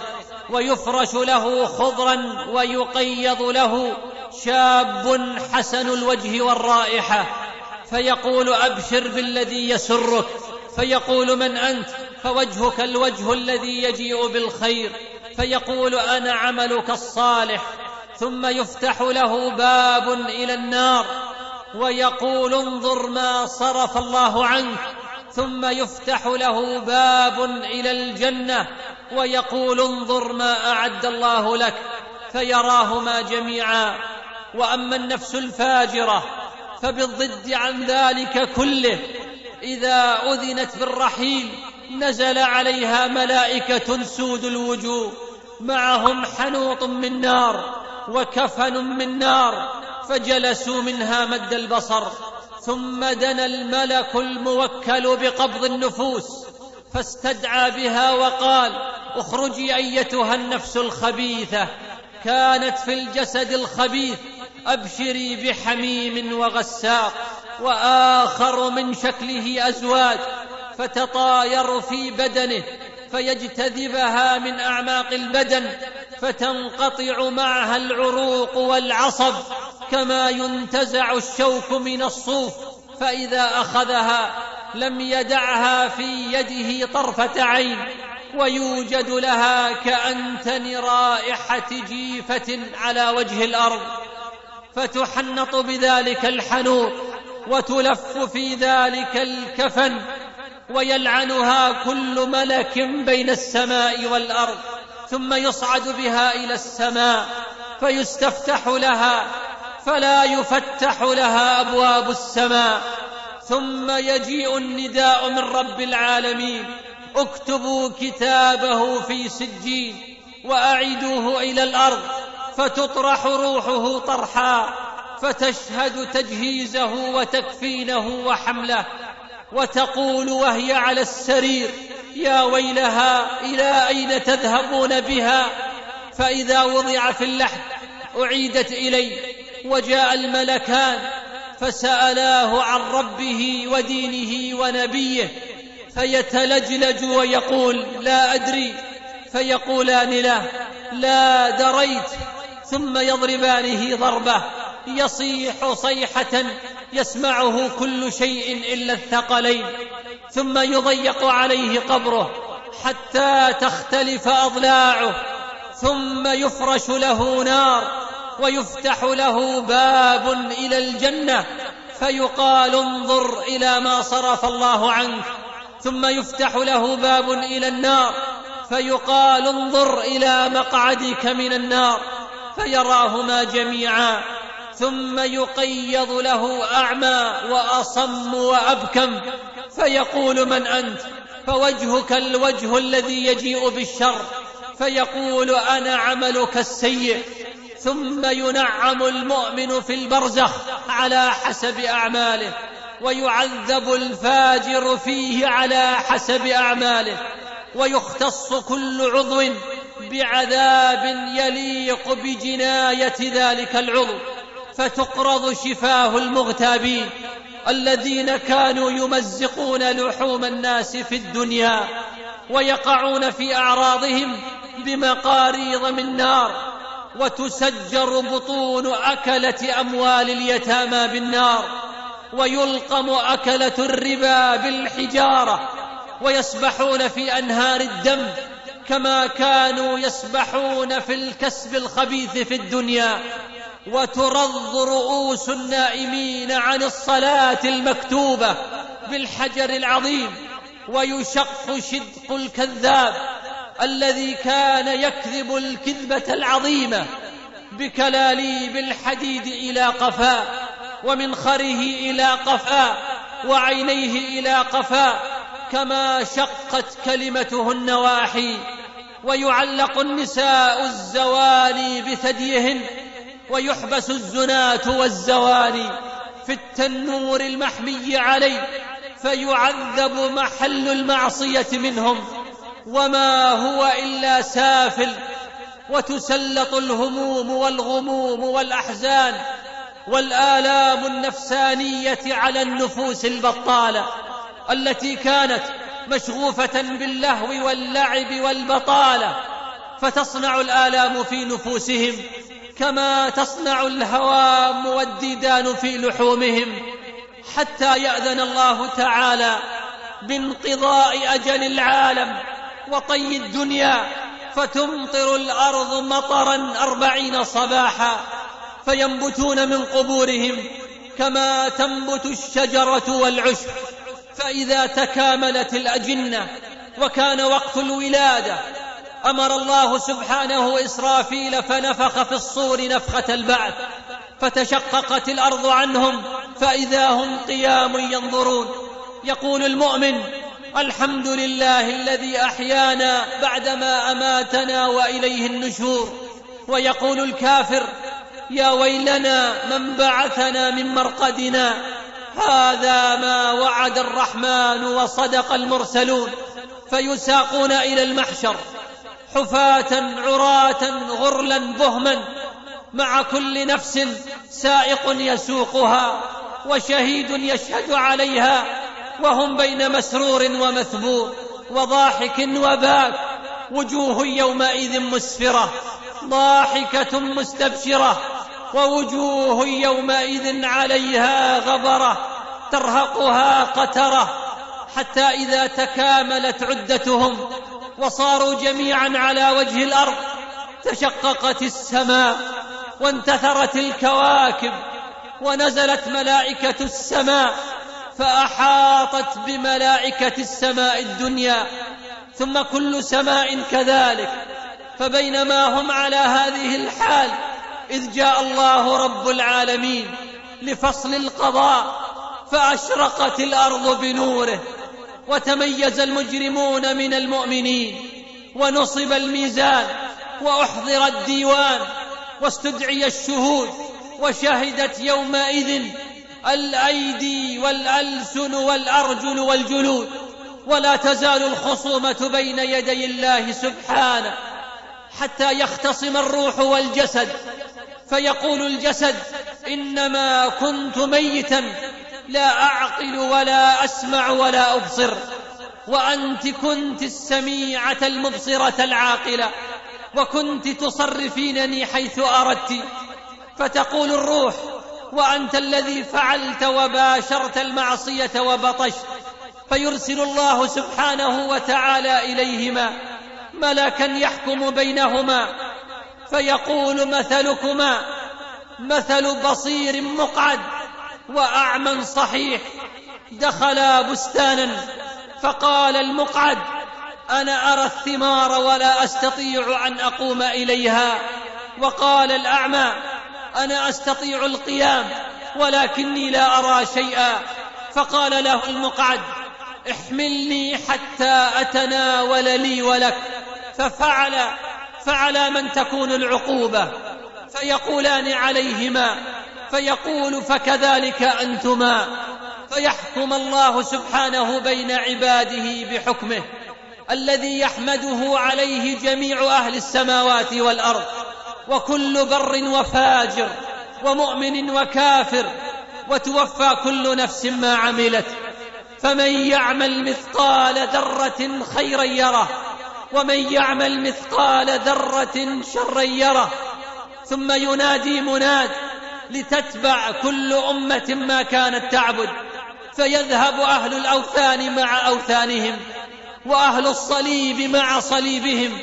ويفرش 0.49 1.13
له 1.13 1.65
خضرا 1.65 2.45
ويقيض 2.49 3.41
له 3.41 3.97
شاب 4.45 5.37
حسن 5.53 5.89
الوجه 5.89 6.41
والرائحة. 6.41 7.25
فيقول 7.89 8.53
أبشر 8.53 9.07
بالذي 9.07 9.69
يسرك 9.69 10.25
فيقول 10.75 11.37
من 11.37 11.57
أنت؟ 11.57 11.89
فوجهك 12.23 12.79
الوجه 12.79 13.33
الذي 13.33 13.83
يجيء 13.83 14.27
بالخير. 14.27 14.91
فيقول 15.35 15.95
أنا 15.95 16.31
عملك 16.33 16.89
الصالح 16.89 17.63
ثم 18.19 18.45
يفتح 18.45 19.01
له 19.01 19.49
باب 19.49 20.11
إلى 20.11 20.53
النار 20.53 21.05
ويقول 21.75 22.53
انظر 22.53 23.09
ما 23.09 23.45
صرف 23.45 23.97
الله 23.97 24.45
عنك. 24.45 24.79
ثم 25.31 25.65
يفتح 25.65 26.25
له 26.25 26.79
باب 26.79 27.43
إلى 27.45 27.91
الجنة 27.91 28.67
ويقول 29.11 29.79
انظر 29.81 30.33
ما 30.33 30.71
أعد 30.71 31.05
الله 31.05 31.57
لك. 31.57 31.73
فيراهما 32.31 33.21
جميعا. 33.21 33.95
وأما 34.55 34.95
النفس 34.95 35.35
الفاجرة 35.35 36.23
فبالضد 36.81 37.53
عن 37.53 37.83
ذلك 37.83 38.53
كله. 38.53 38.99
إذا 39.63 40.19
أذنت 40.33 40.77
بالرحيل 40.77 41.49
نزل 41.91 42.37
عليها 42.37 43.07
ملائكة 43.07 44.03
سود 44.03 44.45
الوجوه. 44.45 45.11
معهم 45.59 46.25
حنوط 46.25 46.83
من 46.83 47.21
نار. 47.21 47.79
وكفن 48.09 48.73
من 48.77 49.19
نار 49.19 49.81
فجلسوا 50.09 50.81
منها 50.81 51.25
مد 51.25 51.53
البصر 51.53 52.03
ثم 52.61 53.05
دنا 53.05 53.45
الملك 53.45 54.15
الموكل 54.15 55.17
بقبض 55.17 55.63
النفوس 55.63 56.45
فاستدعى 56.93 57.71
بها 57.71 58.11
وقال 58.11 58.71
اخرجي 59.15 59.75
أيتها 59.75 60.35
النفس 60.35 60.77
الخبيثة 60.77 61.67
كانت 62.23 62.77
في 62.77 62.93
الجسد 62.93 63.51
الخبيث 63.51 64.17
أبشري 64.67 65.35
بحميم 65.35 66.39
وغساق 66.39 67.13
وآخر 67.61 68.69
من 68.69 68.93
شكله 68.93 69.69
أزواج 69.69 70.19
فتطاير 70.77 71.81
في 71.81 72.11
بدنه 72.11 72.63
فيجتذبها 73.11 74.37
من 74.37 74.59
أعماق 74.59 75.13
البدن 75.13 75.71
فتنقطع 76.21 77.29
معها 77.29 77.77
العروق 77.77 78.57
والعصب 78.57 79.33
كما 79.91 80.29
ينتزع 80.29 81.13
الشوك 81.13 81.71
من 81.71 82.03
الصوف 82.03 82.53
فإذا 82.99 83.61
أخذها 83.61 84.31
لم 84.75 85.01
يدعها 85.01 85.87
في 85.87 86.33
يده 86.33 86.85
طرفة 86.93 87.43
عين 87.43 87.77
ويوجد 88.35 89.09
لها 89.09 89.73
كانتن 89.73 90.77
رائحه 90.77 91.69
جيفة 91.87 92.59
على 92.81 93.09
وجه 93.09 93.45
الأرض 93.45 93.81
فتحنط 94.75 95.55
بذلك 95.55 96.25
الحنوط 96.25 96.91
وتلف 97.47 98.17
في 98.17 98.55
ذلك 98.55 99.15
الكفن 99.15 100.01
ويلعنها 100.69 101.83
كل 101.83 102.29
ملك 102.29 102.79
بين 102.79 103.29
السماء 103.29 104.05
والأرض 104.05 104.57
ثم 105.09 105.33
يصعد 105.33 105.89
بها 105.89 106.35
إلى 106.35 106.53
السماء 106.53 107.25
فيستفتح 107.79 108.67
لها 108.67 109.25
فلا 109.85 110.23
يفتح 110.23 111.01
لها 111.01 111.61
أبواب 111.61 112.09
السماء. 112.09 112.81
ثم 113.49 113.91
يجيء 113.91 114.57
النداء 114.57 115.29
من 115.29 115.39
رب 115.39 115.81
العالمين 115.81 116.65
اكتبوا 117.15 117.89
كتابه 118.01 119.01
في 119.01 119.29
سجين 119.29 120.17
وأعيدوه 120.45 121.41
إلى 121.41 121.63
الأرض 121.63 122.01
فتطرح 122.57 123.25
روحه 123.25 123.99
طرحا 123.99 124.73
فتشهد 125.21 126.11
تجهيزه 126.11 126.93
وتكفينه 126.93 128.07
وحمله. 128.25 128.85
وتقول 129.51 130.29
وهي 130.29 130.73
على 130.73 131.01
السرير 131.01 131.69
يا 132.15 132.43
ويلها 132.43 133.41
إلى 133.41 133.87
أين 133.87 134.23
تذهبون 134.23 135.01
بها؟ 135.01 135.45
فإذا 136.17 136.63
وضع 136.63 137.11
في 137.11 137.23
اللحد 137.23 137.59
أعيدت 138.19 138.71
اليه 138.71 139.17
وجاء 139.65 140.13
الملكان 140.13 140.99
فسألاه 141.59 142.63
عن 142.63 142.81
ربه 142.81 143.65
ودينه 143.67 144.59
ونبيه 144.59 145.27
فيتلجلج 145.93 147.03
ويقول 147.03 147.85
لا 147.99 148.35
أدري. 148.35 148.73
فيقولان 149.31 150.09
له 150.09 150.51
لا 150.91 151.49
دريت. 151.49 152.09
ثم 152.65 152.97
يضربانه 152.97 153.95
ضربة 153.95 154.43
يصيح 154.87 155.73
صيحة 155.73 156.43
يسمعه 156.93 157.69
كل 157.79 158.13
شيء 158.13 158.73
إلا 158.73 158.93
الثقلين 158.93 159.65
ثم 160.31 160.57
يضيق 160.57 161.25
عليه 161.25 161.79
قبره 161.79 162.31
حتى 162.83 163.53
تختلف 163.61 164.27
أضلاعه 164.27 165.15
ثم 165.81 166.27
يفرش 166.27 166.89
له 166.89 167.43
نار 167.43 167.83
ويفتح 168.39 169.03
له 169.03 169.61
باب 169.61 170.31
إلى 170.51 170.77
الجنة 170.77 171.45
فيقال 171.99 172.75
انظر 172.75 173.39
إلى 173.39 173.79
ما 173.79 174.01
صرف 174.01 174.45
الله 174.45 174.91
عنك 174.91 175.23
ثم 175.81 176.05
يفتح 176.05 176.55
له 176.55 176.95
باب 176.95 177.31
إلى 177.31 177.67
النار 177.67 178.13
فيقال 178.69 179.47
انظر 179.47 179.99
إلى 179.99 180.49
مقعدك 180.49 181.25
من 181.25 181.53
النار 181.53 182.01
فيراهما 182.55 183.43
جميعا. 183.43 184.21
ثم 184.79 185.19
يقيض 185.19 186.11
له 186.11 186.73
أعمى 186.75 187.33
وأصم 187.49 188.33
وأبكم. 188.33 189.21
فيقول 189.75 190.45
من 190.45 190.67
أنت؟ 190.67 190.99
فوجهك 191.47 192.11
الوجه 192.11 192.77
الذي 192.77 193.25
يجيء 193.25 193.69
بالشر. 193.69 194.21
فيقول 194.77 195.55
أنا 195.55 195.95
عملك 195.95 196.57
السيء. 196.57 197.23
ثم 197.79 198.25
ينعم 198.25 199.03
المؤمن 199.03 199.81
في 199.81 199.93
البرزخ 199.93 200.51
على 200.89 201.31
حسب 201.31 201.79
أعماله 201.79 202.53
ويعذب 203.01 203.93
الفاجر 203.93 204.97
فيه 204.97 205.47
على 205.47 205.95
حسب 205.95 206.45
أعماله 206.45 207.17
ويختص 207.75 208.53
كل 208.53 209.11
عضو 209.15 209.43
بعذاب 210.11 211.05
يليق 211.35 212.13
بجناية 212.13 213.15
ذلك 213.19 213.75
العضو. 213.75 214.15
فتقرض 214.79 215.53
شفاه 215.53 216.17
المغتابين 216.17 217.09
الذين 217.67 218.37
كانوا 218.37 218.91
يمزقون 218.91 219.91
لحوم 219.91 220.43
الناس 220.45 220.97
في 220.97 221.15
الدنيا 221.15 221.87
ويقعون 222.49 223.31
في 223.31 223.55
أعراضهم 223.55 224.39
بمقاريض 224.77 225.85
من 225.85 226.17
نار 226.17 226.51
وتسجر 227.19 228.19
بطون 228.19 228.87
أكلة 228.87 229.81
أموال 229.81 230.29
اليتامى 230.29 231.07
بالنار 231.07 231.65
ويلقم 232.33 233.09
أكلة 233.09 233.73
الربا 233.79 234.55
بالحجارة 234.55 235.69
ويسبحون 236.21 237.07
في 237.07 237.39
أنهار 237.39 237.81
الدم 237.81 238.27
كما 238.87 239.27
كانوا 239.27 239.99
يسبحون 239.99 240.99
في 240.99 241.13
الكسب 241.13 241.75
الخبيث 241.75 242.37
في 242.37 242.55
الدنيا 242.55 243.19
وترض 243.91 244.75
رؤوس 244.75 245.49
النائمين 245.49 246.51
عن 246.51 246.83
الصلاة 246.83 247.59
المكتوبة 247.63 248.55
بالحجر 249.09 249.69
العظيم 249.69 250.31
ويشق 250.89 251.79
شدق 251.79 252.31
الكذاب 252.31 253.13
الذي 253.81 254.33
كان 254.33 254.87
يكذب 254.87 255.55
الكذبة 255.55 256.33
العظيمة 256.33 257.05
بكلاليب 257.71 258.77
الحديد 258.77 259.47
إلى 259.47 259.85
قفاه 259.85 260.43
ومنخره 261.03 261.81
إلى 261.81 262.25
قفاه 262.25 262.97
وعينيه 263.47 264.39
إلى 264.39 264.53
قفاه 264.53 265.19
كما 265.71 266.23
شقت 266.23 266.97
كلمته 267.05 267.71
النواحي 267.71 268.57
ويعلق 269.23 269.99
النساء 269.99 270.85
الزواني 270.85 272.01
بثديهن 272.01 272.81
ويحبس 273.49 274.09
الزناة 274.09 274.99
والزواني 274.99 275.89
في 276.45 276.53
التنور 276.53 277.41
المحمي 277.41 278.17
عليه 278.17 278.67
فيعذب 279.21 280.31
محل 280.31 280.89
المعصية 280.89 281.67
منهم 281.73 282.25
وما 282.87 283.51
هو 283.51 283.91
إلا 284.03 284.41
سافل 284.41 285.09
وتسلط 285.89 286.73
الهموم 286.73 287.49
والغموم 287.49 288.43
والأحزان 288.43 289.33
والآلام 290.07 291.05
النفسانية 291.05 292.19
على 292.25 292.61
النفوس 292.61 293.25
البطالة 293.25 294.05
التي 294.71 295.15
كانت 295.15 295.63
مشغوفة 296.07 296.81
باللهو 296.81 297.65
واللعب 297.65 298.39
والبطالة 298.39 299.35
فتصنع 300.01 300.61
الآلام 300.61 301.23
في 301.23 301.45
نفوسهم 301.45 302.15
كما 302.79 303.29
تصنع 303.29 303.81
الهوام 303.81 304.85
والديدان 304.85 305.75
في 305.75 305.97
لحومهم 305.97 306.81
حتى 307.55 308.03
يأذن 308.03 308.39
الله 308.39 308.87
تعالى 308.87 309.55
بانقضاء 310.21 311.35
أجل 311.35 311.63
العالم 311.63 312.37
وطي 312.91 313.37
الدنيا 313.37 314.07
فتمطر 314.55 315.35
الأرض 315.35 316.03
مطرا 316.03 316.73
أربعين 316.81 317.43
صباحا 317.43 318.19
فينبتون 318.85 319.69
من 319.69 319.85
قبورهم 319.85 320.63
كما 321.17 321.69
تنبت 321.69 322.25
الشجرة 322.25 323.17
والعشب 323.17 323.69
فإذا 324.35 324.85
تكاملت 324.85 325.73
الأجنة 325.73 326.47
وكان 327.01 327.41
وقت 327.41 327.77
الولادة 327.77 328.57
أمر 329.25 329.55
الله 329.55 329.97
سبحانه 329.97 330.85
إسرافيل 330.85 331.63
فنفخ 331.63 332.23
في 332.23 332.31
الصور 332.31 332.87
نفخة 332.87 333.33
البعث 333.33 333.73
فتشققت 334.41 335.29
الأرض 335.29 335.67
عنهم 335.67 336.23
فإذا 336.59 337.09
هم 337.09 337.37
قيام 337.47 337.99
ينظرون. 337.99 338.67
يقول 339.23 339.65
المؤمن 339.65 340.23
الحمد 340.77 341.27
لله 341.27 341.89
الذي 341.89 342.41
أحيانا 342.41 343.25
بعدما 343.41 344.11
أماتنا 344.11 344.87
وإليه 344.87 345.47
النشور. 345.47 346.13
ويقول 346.67 347.19
الكافر 347.19 347.83
يا 348.49 348.71
ويلنا 348.71 349.53
من 349.77 349.95
بعثنا 349.97 350.71
من 350.71 350.95
مرقدنا 350.95 351.73
هذا 352.47 353.15
ما 353.15 353.51
وعد 353.51 353.97
الرحمن 353.97 354.83
وصدق 354.83 355.53
المرسلون. 355.53 356.31
فيساقون 356.89 357.71
إلى 357.71 358.03
المحشر. 358.03 358.55
حفاة 359.35 360.21
عراة 360.27 360.83
غرلا 361.09 361.57
بهما 361.57 362.23
مع 362.93 363.21
كل 363.21 363.67
نفس 363.67 363.99
سائق 364.49 365.01
يسوقها 365.07 366.21
وشهيد 366.65 367.29
يشهد 367.29 367.91
عليها 367.91 368.63
وهم 369.23 369.57
بين 369.57 369.91
مسرور 369.91 370.43
ومثبور 370.43 371.35
وضاحك 371.71 372.49
وباك 372.55 373.13
وجوه 373.71 374.27
يومئذ 374.27 374.99
مسفرة 374.99 375.73
ضاحكة 376.25 377.19
مستبشرة 377.19 378.21
ووجوه 378.73 379.67
يومئذ 379.67 380.65
عليها 380.65 381.59
غبرة 381.59 382.17
ترهقها 382.71 383.63
قترة 383.63 384.33
حتى 384.95 385.21
إذا 385.21 385.67
تكاملت 385.67 386.63
عدتهم 386.63 387.37
وصاروا 387.99 388.53
جميعا 388.53 389.11
على 389.15 389.49
وجه 389.51 389.83
الأرض. 389.83 390.15
تشققت 390.83 391.61
السماء 391.61 392.37
وانتثرت 392.99 393.75
الكواكب 393.75 394.73
ونزلت 395.41 396.07
ملائكة 396.07 396.83
السماء 396.83 397.53
فأحاطت 398.17 399.37
بملائكة 399.37 400.41
السماء 400.41 400.99
الدنيا. 400.99 401.67
ثم 402.35 402.61
كل 402.61 403.03
سماء 403.03 403.59
كذلك. 403.71 404.29
فبينما 404.99 405.79
هم 405.79 405.91
على 405.91 406.15
هذه 406.15 406.75
الحال 406.75 407.29
إذ 407.89 408.11
جاء 408.11 408.41
الله 408.41 408.97
رب 408.97 409.29
العالمين 409.29 410.15
لفصل 410.61 411.13
القضاء 411.13 411.99
فأشرقت 412.51 413.39
الأرض 413.39 414.01
بنوره. 414.01 414.59
وتميز 415.29 415.99
المجرمون 415.99 416.97
من 416.97 417.13
المؤمنين 417.13 418.09
ونصب 418.55 419.11
الميزان 419.11 419.87
وأحضر 420.41 421.05
الديوان 421.05 421.79
واستدعي 422.41 423.05
الشهود 423.05 423.69
وشهدت 424.19 424.99
يومئذ 424.99 425.81
الأيدي 426.47 427.59
والألسن 427.59 428.53
والأرجل 428.53 429.39
والجلود. 429.39 430.09
ولا 430.67 430.95
تزال 430.95 431.43
الخصومة 431.43 432.29
بين 432.31 432.59
يدي 432.59 433.05
الله 433.05 433.51
سبحانه 433.51 434.33
حتى 435.19 435.59
يختصم 435.59 436.17
الروح 436.17 436.59
والجسد 436.59 437.29
فيقول 438.09 438.61
الجسد 438.61 439.15
إنما 439.67 440.49
كنت 440.49 440.97
ميتا 440.97 441.63
لا 442.29 442.63
أعقل 442.63 443.17
ولا 443.17 443.85
أسمع 443.85 444.29
ولا 444.29 444.75
أبصر 444.75 445.13
وأنت 445.87 446.47
كنت 446.47 447.01
السميعة 447.03 447.97
المبصرة 448.01 448.83
العاقلة 448.83 449.49
وكنت 450.15 450.67
تصرفينني 450.67 451.85
حيث 451.85 452.19
أردت 452.19 452.83
فتقول 453.57 454.11
الروح 454.11 454.53
وأنت 455.11 455.55
الذي 455.55 456.03
فعلت 456.03 456.63
وباشرت 456.63 457.57
المعصية 457.57 458.39
وبطشت 458.39 459.05
فيرسل 459.69 460.21
الله 460.21 460.67
سبحانه 460.67 461.49
وتعالى 461.49 462.33
إليهما 462.33 462.93
ملكا 463.53 464.03
يحكم 464.03 464.69
بينهما 464.69 465.47
فيقول 466.29 467.07
مثلكما 467.07 468.01
مثل 468.79 469.41
بصير 469.41 470.01
مقعد. 470.01 470.59
وأعمى 471.33 472.05
صحيح. 472.05 472.61
دخلا 473.31 474.01
بستانا 474.01 474.67
فقال 475.41 475.95
المقعد 475.95 476.57
أنا 477.29 477.73
أرى 477.73 477.83
الثمار 477.83 478.51
ولا 478.51 479.03
أستطيع 479.03 479.87
أن 479.87 479.99
أقوم 479.99 480.41
إليها. 480.41 481.19
وقال 481.79 482.31
الأعمى 482.31 482.93
أنا 483.57 483.89
أستطيع 483.89 484.45
القيام 484.45 485.09
ولكني 485.55 486.29
لا 486.29 486.59
أرى 486.59 486.85
شيئا. 486.93 487.39
فقال 487.93 488.43
له 488.43 488.69
المقعد 488.69 489.21
احملني 489.91 490.77
حتى 490.77 491.49
أتناول 491.55 492.43
لي 492.43 492.81
ولك. 492.81 493.17
ففعل 493.77 494.33
فعلى 495.05 495.49
من 495.49 495.71
تكون 495.71 496.11
العقوبة 496.11 496.91
فيقولان 497.55 498.31
عليهما 498.31 499.17
فيقول 499.71 500.41
فكذلك 500.41 501.21
أنتما 501.23 502.07
فيحكم 502.73 503.33
الله 503.33 503.81
سبحانه 503.81 504.59
بين 504.59 504.91
عباده 504.91 505.85
بحكمه 505.91 506.41
الذي 507.11 507.59
يحمده 507.59 508.39
عليه 508.39 508.99
جميع 508.99 509.43
أهل 509.43 509.75
السماوات 509.75 510.53
والأرض 510.53 511.03
وكل 511.67 512.25
بر 512.25 512.63
وفاجر 512.63 513.49
ومؤمن 514.05 514.69
وكافر 514.69 515.45
وتوفى 516.09 516.75
كل 516.83 517.17
نفس 517.17 517.45
ما 517.45 517.75
عملت 517.75 518.25
فمن 519.01 519.47
يعمل 519.47 520.03
مثقال 520.09 520.87
ذرة 520.87 521.63
خيرا 521.75 522.03
يره 522.03 522.49
ومن 523.13 523.53
يعمل 523.53 524.01
مثقال 524.01 524.79
ذرة 524.79 525.61
شرا 525.73 526.01
يره 526.01 526.51
ثم 527.25 527.51
ينادي 527.51 528.21
مناد 528.21 528.69
لتتبع 529.29 530.11
كل 530.11 530.53
أمة 530.53 531.17
ما 531.27 531.41
كانت 531.41 531.91
تعبد 531.91 532.29
فيذهب 532.95 533.59
أهل 533.59 533.93
الأوثان 533.93 534.75
مع 534.75 535.07
أوثانهم 535.07 535.77
وأهل 536.45 536.87
الصليب 536.87 537.75
مع 537.75 537.99
صليبهم 537.99 538.79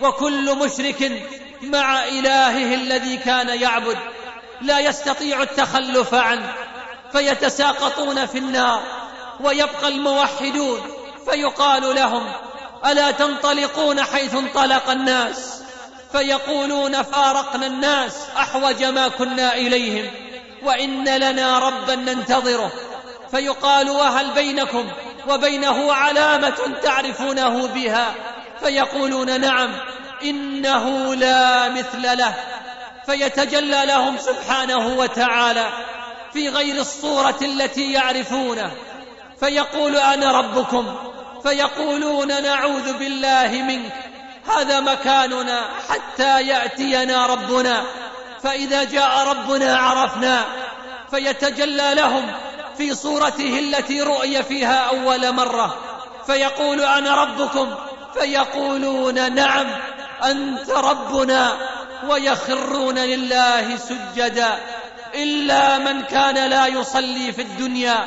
وكل 0.00 0.56
مشرك 0.58 1.28
مع 1.62 2.04
إلهه 2.04 2.74
الذي 2.74 3.16
كان 3.16 3.48
يعبد 3.48 3.98
لا 4.60 4.80
يستطيع 4.80 5.42
التخلف 5.42 6.14
عنه 6.14 6.54
فيتساقطون 7.12 8.26
في 8.26 8.38
النار 8.38 8.82
ويبقى 9.40 9.88
الموحدون 9.88 10.80
فيقال 11.30 11.94
لهم 11.94 12.32
ألا 12.86 13.10
تنطلقون 13.10 14.02
حيث 14.02 14.34
انطلق 14.34 14.90
الناس؟ 14.90 15.59
فيقولون 16.12 17.02
فارقنا 17.02 17.66
الناس 17.66 18.26
أحوج 18.36 18.84
ما 18.84 19.08
كنا 19.08 19.54
إليهم 19.54 20.10
وإن 20.62 21.08
لنا 21.08 21.58
ربا 21.58 21.94
ننتظره. 21.94 22.72
فيقال 23.30 23.90
وهل 23.90 24.30
بينكم؟ 24.30 24.90
وبينه 25.28 25.92
علامة 25.92 26.78
تعرفونه 26.82 27.66
بها. 27.66 28.14
فيقولون 28.60 29.40
نعم 29.40 29.70
إنه 30.22 31.14
لا 31.14 31.68
مثل 31.68 32.18
له. 32.18 32.34
فيتجلى 33.06 33.82
لهم 33.86 34.18
سبحانه 34.18 34.96
وتعالى 34.98 35.72
في 36.32 36.48
غير 36.48 36.80
الصورة 36.80 37.38
التي 37.42 37.92
يعرفونه. 37.92 38.70
فيقول 39.40 39.96
أنا 39.96 40.32
ربكم؟ 40.32 40.96
فيقولون 41.42 42.42
نعوذ 42.42 42.98
بالله 42.98 43.48
منك. 43.48 44.09
هذا 44.56 44.80
مكاننا 44.80 45.68
حتى 45.88 46.42
يأتينا 46.42 47.26
ربنا. 47.26 47.82
فإذا 48.42 48.84
جاء 48.84 49.28
ربنا 49.28 49.76
عرفنا 49.76 50.44
فيتجلى 51.10 51.94
لهم 51.94 52.32
في 52.78 52.94
صورته 52.94 53.58
التي 53.58 54.02
رؤي 54.02 54.42
فيها 54.42 54.88
أول 54.88 55.34
مرة. 55.34 55.78
فيقول 56.26 56.80
أنا 56.80 57.22
ربكم 57.22 57.74
فيقولون 58.14 59.34
نعم 59.34 59.66
أنت 60.24 60.70
ربنا 60.70 61.56
ويخرون 62.08 62.98
لله 62.98 63.76
سجدا. 63.76 64.58
إلا 65.14 65.78
من 65.78 66.02
كان 66.02 66.50
لا 66.50 66.66
يصلي 66.66 67.32
في 67.32 67.42
الدنيا 67.42 68.04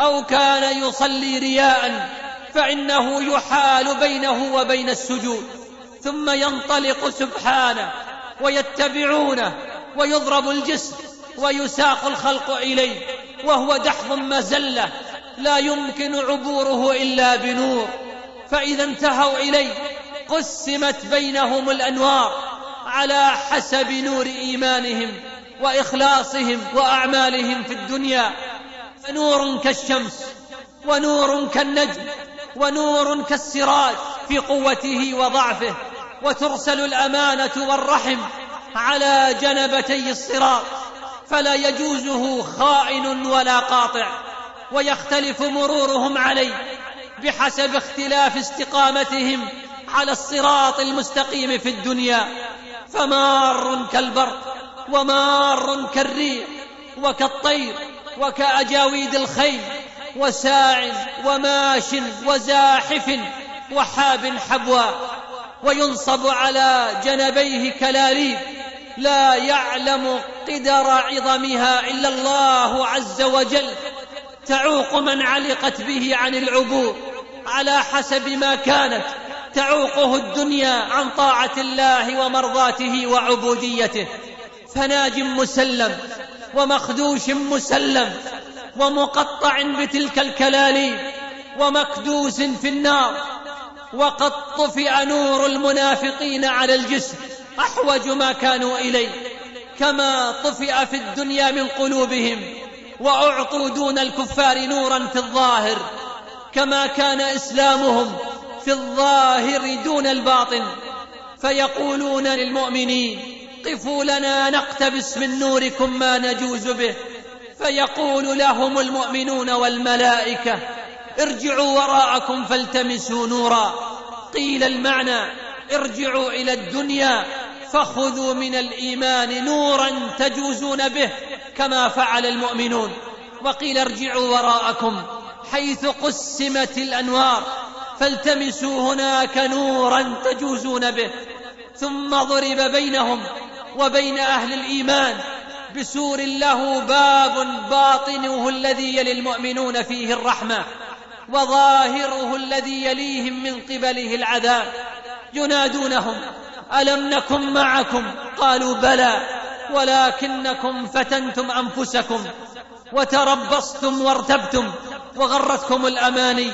أو 0.00 0.22
كان 0.22 0.78
يصلي 0.82 1.38
رياء 1.38 2.08
فإنه 2.54 3.34
يحال 3.34 3.94
بينه 3.94 4.54
وبين 4.54 4.88
السجود. 4.88 5.57
ثم 6.02 6.30
ينطلق 6.30 7.08
سبحانه 7.08 7.92
ويتبعونه 8.40 9.54
ويضرب 9.96 10.50
الجسم 10.50 10.96
ويساق 11.38 12.06
الخلق 12.06 12.50
إليه 12.50 13.00
وهو 13.44 13.76
دحض 13.76 14.12
مزلة 14.12 14.88
لا 15.38 15.58
يمكن 15.58 16.14
عبوره 16.14 16.92
إلا 16.92 17.36
بنور 17.36 17.88
فإذا 18.50 18.84
انتهوا 18.84 19.38
إليه 19.38 19.74
قسمت 20.28 21.06
بينهم 21.06 21.70
الأنوار 21.70 22.58
على 22.86 23.30
حسب 23.30 23.90
نور 23.90 24.26
إيمانهم 24.26 25.12
وإخلاصهم 25.60 26.60
وأعمالهم 26.74 27.64
في 27.64 27.74
الدنيا 27.74 28.32
فنور 29.04 29.58
كالشمس 29.58 30.24
ونور 30.86 31.48
كالنجم 31.48 32.02
ونور 32.56 33.22
كالسراج 33.22 33.94
في 34.28 34.38
قوته 34.38 35.14
وضعفه 35.14 35.74
وترسل 36.22 36.84
الأمانة 36.84 37.68
والرحم 37.68 38.18
على 38.76 39.36
جنبتي 39.40 40.10
الصراط 40.10 40.62
فلا 41.30 41.54
يجوزه 41.54 42.42
خائن 42.42 43.26
ولا 43.26 43.58
قاطع 43.58 44.08
ويختلف 44.72 45.42
مرورهم 45.42 46.18
عليه 46.18 46.78
بحسب 47.22 47.76
اختلاف 47.76 48.36
استقامتهم 48.36 49.48
على 49.94 50.12
الصراط 50.12 50.80
المستقيم 50.80 51.58
في 51.58 51.68
الدنيا. 51.68 52.28
فمار 52.92 53.86
كالبرق 53.92 54.56
ومار 54.92 55.88
كالريح 55.94 56.46
وكالطير 57.02 57.74
وكأجاويد 58.20 59.14
الخيل 59.14 59.60
وساع 60.18 60.92
وماش 61.24 61.84
وزاحف 62.26 63.18
وحاب 63.72 64.38
حبوا 64.50 64.82
وينصب 65.62 66.26
على 66.26 67.00
جنبيه 67.04 67.72
كلاليب 67.72 68.38
لا 68.96 69.34
يعلم 69.34 70.20
قدر 70.48 70.90
عظمها 70.90 71.90
إلا 71.90 72.08
الله 72.08 72.86
عز 72.86 73.22
وجل. 73.22 73.70
تعوق 74.46 74.94
من 74.94 75.22
علقت 75.22 75.82
به 75.82 76.16
عن 76.16 76.34
العبور. 76.34 76.96
على 77.46 77.82
حسب 77.82 78.28
ما 78.28 78.54
كانت 78.54 79.04
تعوقه 79.54 80.16
الدنيا 80.16 80.72
عن 80.72 81.10
طاعة 81.16 81.52
الله 81.58 82.20
ومرضاته 82.20 83.06
وعبوديته. 83.06 84.06
فناج 84.74 85.20
مسلم 85.20 85.98
ومخدوش 86.54 87.28
مسلم 87.28 88.14
ومقطع 88.78 89.62
بتلك 89.62 90.18
الكلاليب 90.18 90.98
ومكدوس 91.58 92.40
في 92.40 92.68
النار 92.68 93.14
وقد 93.92 94.32
طفئ 94.56 95.04
نور 95.04 95.46
المنافقين 95.46 96.44
على 96.44 96.74
الجسم 96.74 97.16
أحوج 97.58 98.08
ما 98.08 98.32
كانوا 98.32 98.78
إليه 98.78 99.08
كما 99.78 100.34
طفئ 100.44 100.86
في 100.86 100.96
الدنيا 100.96 101.50
من 101.50 101.66
قلوبهم 101.68 102.40
وأعطوا 103.00 103.68
دون 103.68 103.98
الكفار 103.98 104.58
نورا 104.58 105.06
في 105.06 105.16
الظاهر 105.16 105.76
كما 106.52 106.86
كان 106.86 107.20
إسلامهم 107.20 108.16
في 108.64 108.72
الظاهر 108.72 109.74
دون 109.84 110.06
الباطن 110.06 110.62
فيقولون 111.40 112.26
للمؤمنين 112.26 113.38
قفوا 113.66 114.04
لنا 114.04 114.50
نقتبس 114.50 115.18
من 115.18 115.38
نوركم 115.38 115.98
ما 115.98 116.18
نجوز 116.18 116.68
به. 116.68 116.94
فيقول 117.58 118.38
لهم 118.38 118.78
المؤمنون 118.78 119.50
والملائكة 119.50 120.58
ارجعوا 121.20 121.78
وراءكم 121.78 122.44
فالتمسوا 122.44 123.26
نورا. 123.26 123.74
قيل 124.34 124.64
المعنى 124.64 125.20
ارجعوا 125.72 126.30
إلى 126.30 126.52
الدنيا 126.52 127.24
فخذوا 127.72 128.34
من 128.34 128.54
الإيمان 128.54 129.44
نورا 129.44 129.90
تجوزون 130.18 130.88
به 130.88 131.10
كما 131.56 131.88
فعل 131.88 132.26
المؤمنون. 132.26 132.92
وقيل 133.44 133.78
ارجعوا 133.78 134.28
وراءكم 134.28 135.02
حيث 135.52 135.86
قسمت 135.86 136.78
الأنوار 136.78 137.42
فالتمسوا 138.00 138.94
هناك 138.94 139.38
نورا 139.38 140.14
تجوزون 140.24 140.90
به. 140.90 141.10
ثم 141.76 142.10
ضرب 142.10 142.60
بينهم 142.72 143.20
وبين 143.76 144.18
أهل 144.18 144.52
الإيمان 144.52 145.20
بسور 145.76 146.20
له 146.20 146.80
باب 146.80 147.46
باطنه 147.70 148.48
الذي 148.48 148.96
يلي 148.96 149.12
المؤمنون 149.12 149.82
فيه 149.82 150.14
الرحمة 150.14 150.64
وظاهره 151.28 152.36
الذي 152.36 152.84
يليهم 152.84 153.42
من 153.42 153.60
قبله 153.60 154.14
العذاب. 154.14 154.72
ينادونهم 155.34 156.20
ألم 156.80 157.10
نكن 157.10 157.52
معكم؟ 157.52 158.04
قالوا 158.38 158.74
بلى 158.74 159.20
ولكنكم 159.70 160.86
فتنتم 160.86 161.50
أنفسكم 161.50 162.24
وتربصتم 162.92 164.04
وارتبتم 164.04 164.72
وغرتكم 165.16 165.86
الأماني 165.86 166.52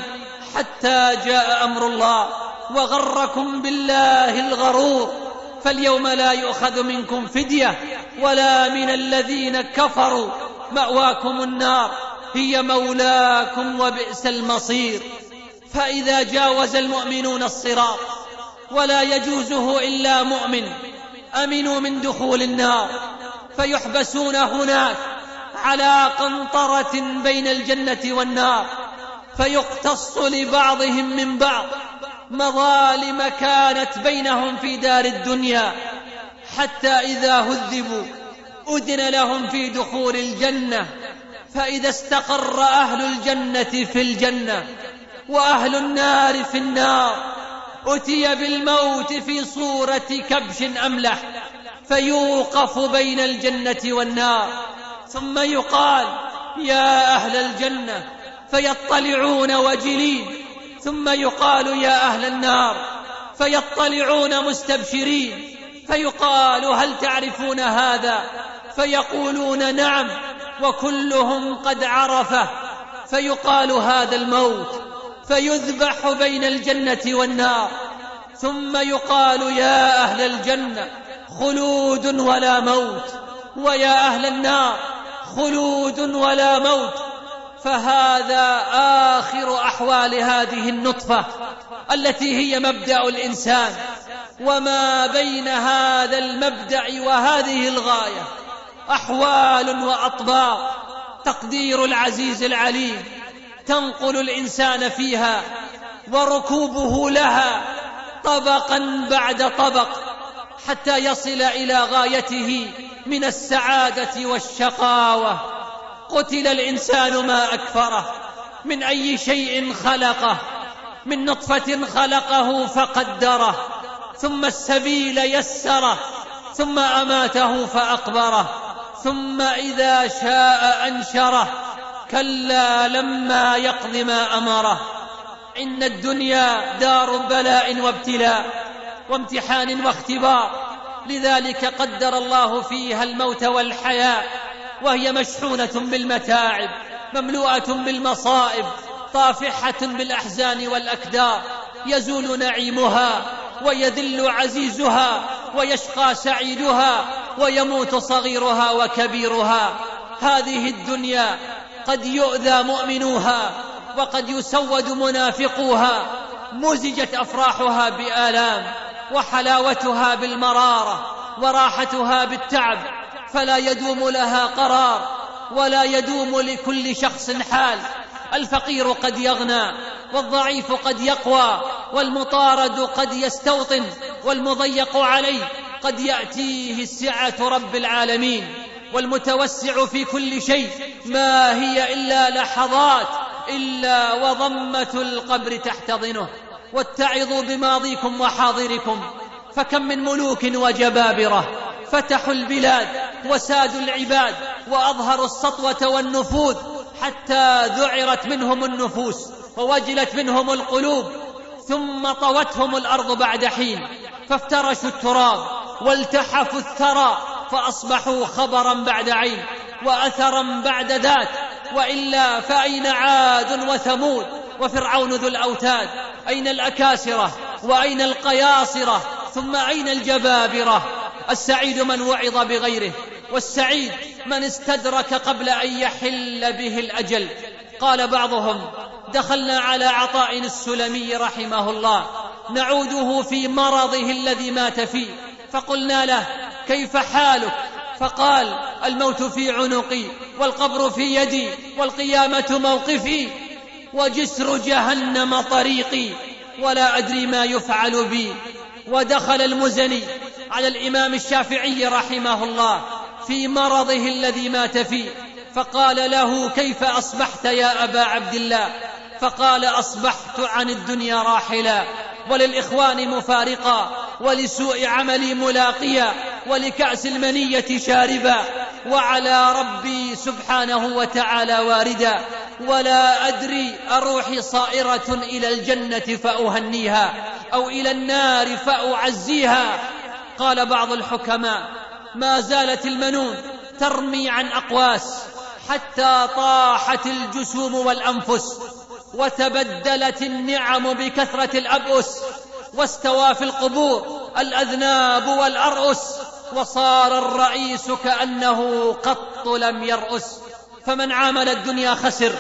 حتى 0.57 1.17
جاء 1.25 1.65
أمر 1.65 1.87
الله 1.87 2.29
وغركم 2.75 3.63
بالله 3.63 4.49
الغرور. 4.49 5.24
فاليوم 5.65 6.07
لا 6.07 6.33
يؤخذ 6.33 6.83
منكم 6.83 7.27
فدية 7.27 7.79
ولا 8.21 8.69
من 8.69 8.91
الذين 8.91 9.61
كفروا. 9.61 10.29
مأواكم 10.73 11.43
النار. 11.43 11.91
هي 12.35 12.63
مولاكم 12.63 13.81
وبئس 13.81 14.27
المصير. 14.27 15.03
فإذا 15.75 16.23
جاوز 16.23 16.77
المؤمنون 16.77 17.43
الصراط 17.43 17.99
ولا 18.71 19.03
يجوزه 19.03 19.79
إلا 19.79 20.23
مؤمن 20.23 20.73
أمنوا 21.35 21.81
من 21.81 22.01
دخول 22.01 22.43
النار. 22.43 22.89
فيحبسون 23.57 24.37
هناك 24.37 24.97
على 25.65 26.11
قنطرة 26.19 27.01
بين 27.23 27.47
الجنة 27.47 28.17
والنار. 28.17 28.67
فيقتص 29.37 30.19
لبعضهم 30.19 31.17
من 31.17 31.39
بعض. 31.39 31.67
مظالم 32.31 33.23
كانت 33.41 33.99
بينهم 33.99 34.57
في 34.57 34.77
دار 34.77 35.05
الدنيا 35.05 35.73
حتى 36.59 36.89
إذا 36.89 37.41
هذبوا 37.41 38.05
أذن 38.69 39.09
لهم 39.09 39.47
في 39.47 39.69
دخول 39.69 40.17
الجنة 40.17 40.87
فإذا 41.55 41.89
استقر 41.89 42.63
أهل 42.63 43.05
الجنة 43.05 43.85
في 43.85 44.03
الجنة 44.03 44.67
وأهل 45.29 45.77
النار 45.77 46.45
في 46.45 46.59
النار 46.59 47.35
أتي 47.87 48.35
بالموت 48.35 49.13
في 49.13 49.45
صورة 49.45 50.23
كبش 50.29 50.63
أملح 50.87 51.19
فيوقف 51.89 52.79
بين 52.79 53.21
الجنة 53.21 53.81
والنار. 53.85 54.49
ثم 55.09 55.39
يقال 55.39 56.07
يا 56.59 57.15
أهل 57.15 57.37
الجنة 57.37 58.05
فيطلعون 58.51 59.55
وجلين 59.55 60.44
ثم 60.85 61.09
يقال 61.09 61.83
يا 61.83 62.07
أهل 62.07 62.25
النار 62.25 62.77
فيطلعون 63.39 64.45
مستبشرين 64.45 65.57
فيقال 65.87 66.65
هل 66.65 66.99
تعرفون 66.99 67.61
هذا؟ 67.61 68.21
فيقولون 68.77 69.75
نعم 69.75 70.09
وكلهم 70.63 71.55
قد 71.55 71.85
عرفه 71.85 72.49
فيقال 73.11 73.73
هذا 73.73 74.17
الموت 74.17 74.83
فيذبح 75.29 76.13
بين 76.13 76.45
الجنة 76.45 77.19
والنار. 77.19 77.71
ثم 78.37 78.77
يقال 78.77 79.43
يا 79.59 80.03
أهل 80.03 80.21
الجنة 80.21 80.91
خلود 81.41 82.21
ولا 82.21 82.61
موت 82.61 83.15
ويا 83.57 84.07
أهل 84.07 84.27
النار 84.27 84.77
خلود 85.37 86.01
ولا 86.01 86.59
موت 86.59 87.04
فهذا 87.65 88.67
آخر 89.19 89.57
أحوال 89.59 90.15
هذه 90.15 90.69
النطفة 90.69 91.25
التي 91.93 92.37
هي 92.37 92.61
مبدأ 92.61 93.09
الإنسان 93.09 93.73
وما 94.41 95.07
بين 95.07 95.49
هذا 95.49 96.19
المبدأ 96.19 97.01
وهذه 97.01 97.69
الغاية 97.69 98.23
أحوال 98.91 99.85
وأطباق 99.85 100.85
تقدير 101.25 101.85
العزيز 101.85 102.43
العليم 102.43 103.05
تنقل 103.67 104.21
الإنسان 104.21 104.89
فيها 104.89 105.43
وركوبه 106.13 107.11
لها 107.11 107.63
طبقا 108.25 109.07
بعد 109.11 109.57
طبق 109.57 109.89
حتى 110.69 110.99
يصل 110.99 111.43
إلى 111.43 111.81
غايته 111.81 112.71
من 113.07 113.25
السعادة 113.25 114.27
والشقاوة. 114.27 115.54
قتل 116.09 116.47
الإنسان 116.47 117.27
ما 117.27 117.55
أكفره 117.55 118.13
من 118.65 118.83
أي 118.83 119.19
شيء 119.19 119.75
خلقه 119.75 120.37
من 121.07 121.25
نطفة 121.25 121.87
خلقه 121.87 122.67
فقدره 122.67 123.57
ثم 124.17 124.45
السبيل 124.45 125.19
يسره 125.19 125.99
ثم 126.55 126.79
أماته 126.79 127.67
فأقبره 127.67 128.55
ثم 129.03 129.41
إذا 129.41 130.09
شاء 130.09 130.89
أنشره 130.89 131.49
كلا 132.11 132.89
لما 132.89 133.57
يقض 133.57 133.97
ما 133.97 134.39
أمره. 134.39 134.81
إن 135.59 135.83
الدنيا 135.83 136.79
دار 136.79 137.17
بلاء 137.17 137.81
وابتلاء 137.81 138.45
وامتحان 139.09 139.87
واختبار 139.87 140.75
لذلك 141.07 141.65
قدر 141.65 142.19
الله 142.19 142.63
فيها 142.63 143.03
الموت 143.03 143.45
والحياة 143.45 144.23
وهي 144.83 145.13
مشحونة 145.13 145.71
بالمتاعب 145.75 146.71
مملوءة 147.15 147.73
بالمصائب 147.73 148.67
طافحة 149.15 149.81
بالأحزان 149.81 150.69
والأكدار 150.69 151.43
يزول 151.87 152.39
نعيمها 152.39 153.23
ويذل 153.65 154.29
عزيزها 154.29 155.25
ويشقى 155.57 156.15
سعيدها 156.15 157.05
ويموت 157.39 157.95
صغيرها 157.95 158.71
وكبيرها. 158.71 159.75
هذه 160.21 160.69
الدنيا 160.69 161.39
قد 161.87 162.07
يؤذى 162.07 162.63
مؤمنوها 162.63 163.51
وقد 163.99 164.29
يسود 164.29 164.89
منافقوها. 164.89 166.07
مزجت 166.53 167.15
أفراحها 167.15 167.89
بآلام 167.89 168.73
وحلاوتها 169.13 170.15
بالمرارة 170.15 171.17
وراحتها 171.43 172.25
بالتعب. 172.25 173.04
فلا 173.35 173.57
يدوم 173.57 174.09
لها 174.09 174.47
قرار 174.47 175.09
ولا 175.53 175.83
يدوم 175.83 176.41
لكل 176.41 176.97
شخص 176.97 177.31
حال. 177.31 177.79
الفقير 178.35 178.93
قد 178.93 179.19
يغنى 179.19 179.73
والضعيف 180.13 180.73
قد 180.73 181.01
يقوى 181.01 181.61
والمطارد 181.93 182.81
قد 182.81 183.13
يستوطن 183.13 183.85
والمضيق 184.25 184.97
عليه 184.97 185.49
قد 185.83 186.01
يأتيه 186.01 186.83
السعة 186.83 187.35
رب 187.41 187.77
العالمين. 187.77 188.55
والمتوسع 188.93 189.87
في 189.87 190.05
كل 190.05 190.43
شيء 190.43 190.71
ما 191.05 191.55
هي 191.55 191.93
إلا 191.93 192.31
لحظات 192.31 193.09
إلا 193.49 194.15
وضمة 194.15 194.95
القبر 194.95 195.57
تحتضنه. 195.57 196.29
واتعظوا 196.73 197.43
بماضيكم 197.43 198.21
وحاضركم. 198.21 199.03
فكم 199.57 199.83
من 199.83 200.05
ملوك 200.05 200.45
وجبابرة 200.45 201.49
فتحوا 201.93 202.33
البلاد 202.33 202.89
وسادوا 203.27 203.81
العباد 203.81 204.35
وأظهروا 204.71 205.27
السطوة 205.27 205.89
والنفوذ 205.89 206.57
حتى 207.03 207.67
ذعرت 207.67 208.27
منهم 208.27 208.65
النفوس 208.65 209.29
ووجلت 209.57 210.15
منهم 210.15 210.51
القلوب 210.51 211.05
ثم 211.69 212.13
طوتهم 212.13 212.77
الأرض 212.77 213.19
بعد 213.19 213.45
حين 213.45 213.89
فافترشوا 214.29 214.89
التراب 214.89 215.39
والتحفوا 215.83 216.59
الثرى 216.59 217.19
فأصبحوا 217.51 218.27
خبرا 218.27 218.75
بعد 218.75 219.11
عين 219.11 219.45
وأثرا 219.85 220.63
بعد 220.65 220.93
ذات 220.93 221.29
وإلا 221.75 222.41
فأين 222.41 222.87
عاد 222.87 223.69
وثمود 223.69 224.27
وفرعون 224.61 225.11
ذو 225.11 225.29
الأوتاد؟ 225.29 225.89
أين 226.29 226.49
الأكاسرة 226.49 227.33
وأين 227.63 228.01
القياصرة 228.01 229.03
ثم 229.35 229.57
أين 229.57 229.89
الجبابرة؟ 229.89 230.89
السعيد 231.31 231.81
من 231.81 232.01
وعظ 232.01 232.37
بغيره 232.37 232.93
والسعيد 233.33 233.93
من 234.27 234.45
استدرك 234.45 235.15
قبل 235.15 235.49
أن 235.49 235.79
يحل 235.79 236.53
به 236.53 236.79
الأجل. 236.79 237.29
قال 237.81 238.09
بعضهم 238.09 238.61
دخلنا 239.15 239.59
على 239.59 239.85
عطاء 239.85 240.39
السلمي 240.39 241.17
رحمه 241.17 241.71
الله 241.71 242.07
نعوده 242.51 243.23
في 243.23 243.49
مرضه 243.49 244.11
الذي 244.11 244.51
مات 244.51 244.81
فيه. 244.81 245.07
فقلنا 245.53 246.07
له 246.07 246.27
كيف 246.69 246.97
حالك؟ 246.97 247.53
فقال 248.01 248.59
الموت 248.85 249.23
في 249.23 249.51
عنقي 249.51 250.03
والقبر 250.39 250.91
في 250.91 251.15
يدي 251.15 251.49
والقيامة 251.79 252.59
موقفي 252.63 253.29
وجسر 253.93 254.57
جهنم 254.57 255.41
طريقي 255.41 256.09
ولا 256.63 256.99
أدري 256.99 257.27
ما 257.27 257.45
يفعل 257.45 258.05
بي. 258.05 258.33
ودخل 258.89 259.43
المزني 259.43 260.03
على 260.51 260.69
الإمام 260.69 261.15
الشافعي 261.15 261.87
رحمه 261.87 262.45
الله 262.45 262.83
في 263.27 263.49
مرضه 263.49 264.09
الذي 264.09 264.49
مات 264.49 264.79
فيه 264.79 265.09
فقال 265.55 266.11
له 266.11 266.49
كيف 266.49 266.83
أصبحت 266.83 267.45
يا 267.45 267.85
أبا 267.85 268.01
عبد 268.01 268.35
الله؟ 268.35 268.69
فقال 269.21 269.65
أصبحت 269.65 270.41
عن 270.41 270.71
الدنيا 270.71 271.23
راحلا 271.23 271.85
وللإخوان 272.31 273.09
مفارقا 273.09 274.07
ولسوء 274.21 274.87
عملي 274.87 275.35
ملاقيا 275.35 276.15
ولكأس 276.47 277.07
المنية 277.07 277.79
شاربا. 277.87 278.45
وعلى 278.87 279.53
ربي 279.53 280.17
سبحانه 280.17 280.87
وتعالى 280.87 281.59
واردا. 281.59 282.25
ولا 282.61 283.29
أدري 283.29 283.79
أروحي 283.91 284.43
صائرة 284.43 285.09
إلى 285.09 285.55
الجنة 285.55 286.17
فأهنيها 286.17 287.15
أو 287.55 287.69
إلى 287.69 287.91
النار 287.91 288.57
فأعزيها. 288.57 289.79
قال 290.39 290.67
بعض 290.67 290.93
الحكماء 290.93 291.71
ما 292.15 292.41
زالت 292.41 292.87
المنون 292.87 293.37
ترمي 293.81 294.31
عن 294.31 294.47
أقواس 294.47 295.15
حتى 295.69 296.29
طاحت 296.37 297.07
الجسوم 297.07 297.75
والأنفس 297.75 298.59
وتبدلت 299.15 300.23
النعم 300.23 300.93
بكثرة 300.93 301.59
الأبؤس 301.59 302.19
واستوى 302.75 303.35
في 303.35 303.45
القبور 303.45 304.31
الأذناب 304.39 305.29
والأرؤس. 305.29 306.01
وصار 306.53 307.19
الرئيس 307.19 307.91
كأنه 307.91 308.93
قط 308.93 309.49
لم 309.49 309.83
يرأس 309.83 310.41
فمن 310.87 311.13
عامل 311.13 311.49
الدنيا 311.49 311.95
خسر 311.95 312.33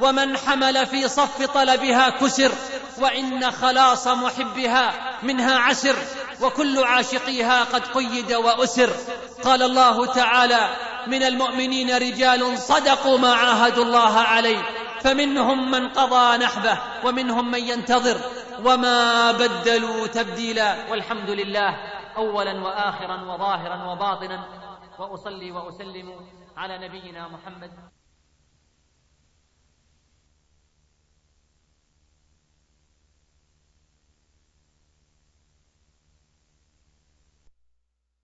ومن 0.00 0.36
حمل 0.36 0.86
في 0.86 1.08
صف 1.08 1.46
طلبها 1.54 2.10
كسر. 2.10 2.52
وإن 2.98 3.50
خلاص 3.50 4.06
محبها 4.06 4.92
منها 5.22 5.58
عسر 5.58 5.96
وكل 6.40 6.84
عاشقيها 6.84 7.64
قد 7.64 7.86
قيد 7.86 8.32
وأسر. 8.32 8.90
قال 9.44 9.62
الله 9.62 10.06
تعالى 10.06 10.76
من 11.06 11.22
المؤمنين 11.22 11.96
رجال 11.96 12.58
صدقوا 12.58 13.18
ما 13.18 13.34
عاهدوا 13.34 13.84
الله 13.84 14.18
عليه 14.18 14.62
فمنهم 15.00 15.70
من 15.70 15.88
قضى 15.88 16.36
نحبه 16.36 16.78
ومنهم 17.04 17.50
من 17.50 17.68
ينتظر. 17.68 18.20
وما 18.64 19.32
بدلوا 19.32 20.06
تبديلا 20.06 20.76
والحمد 20.90 21.30
لله 21.30 21.76
اولا 22.16 22.52
واخرا 22.64 23.22
وظاهرا 23.22 23.92
وباطنا 23.92 24.44
وأصلي 24.98 25.52
وأسلم 25.52 26.14
على 26.56 26.78
نبينا 26.78 27.28
محمد 27.28 27.70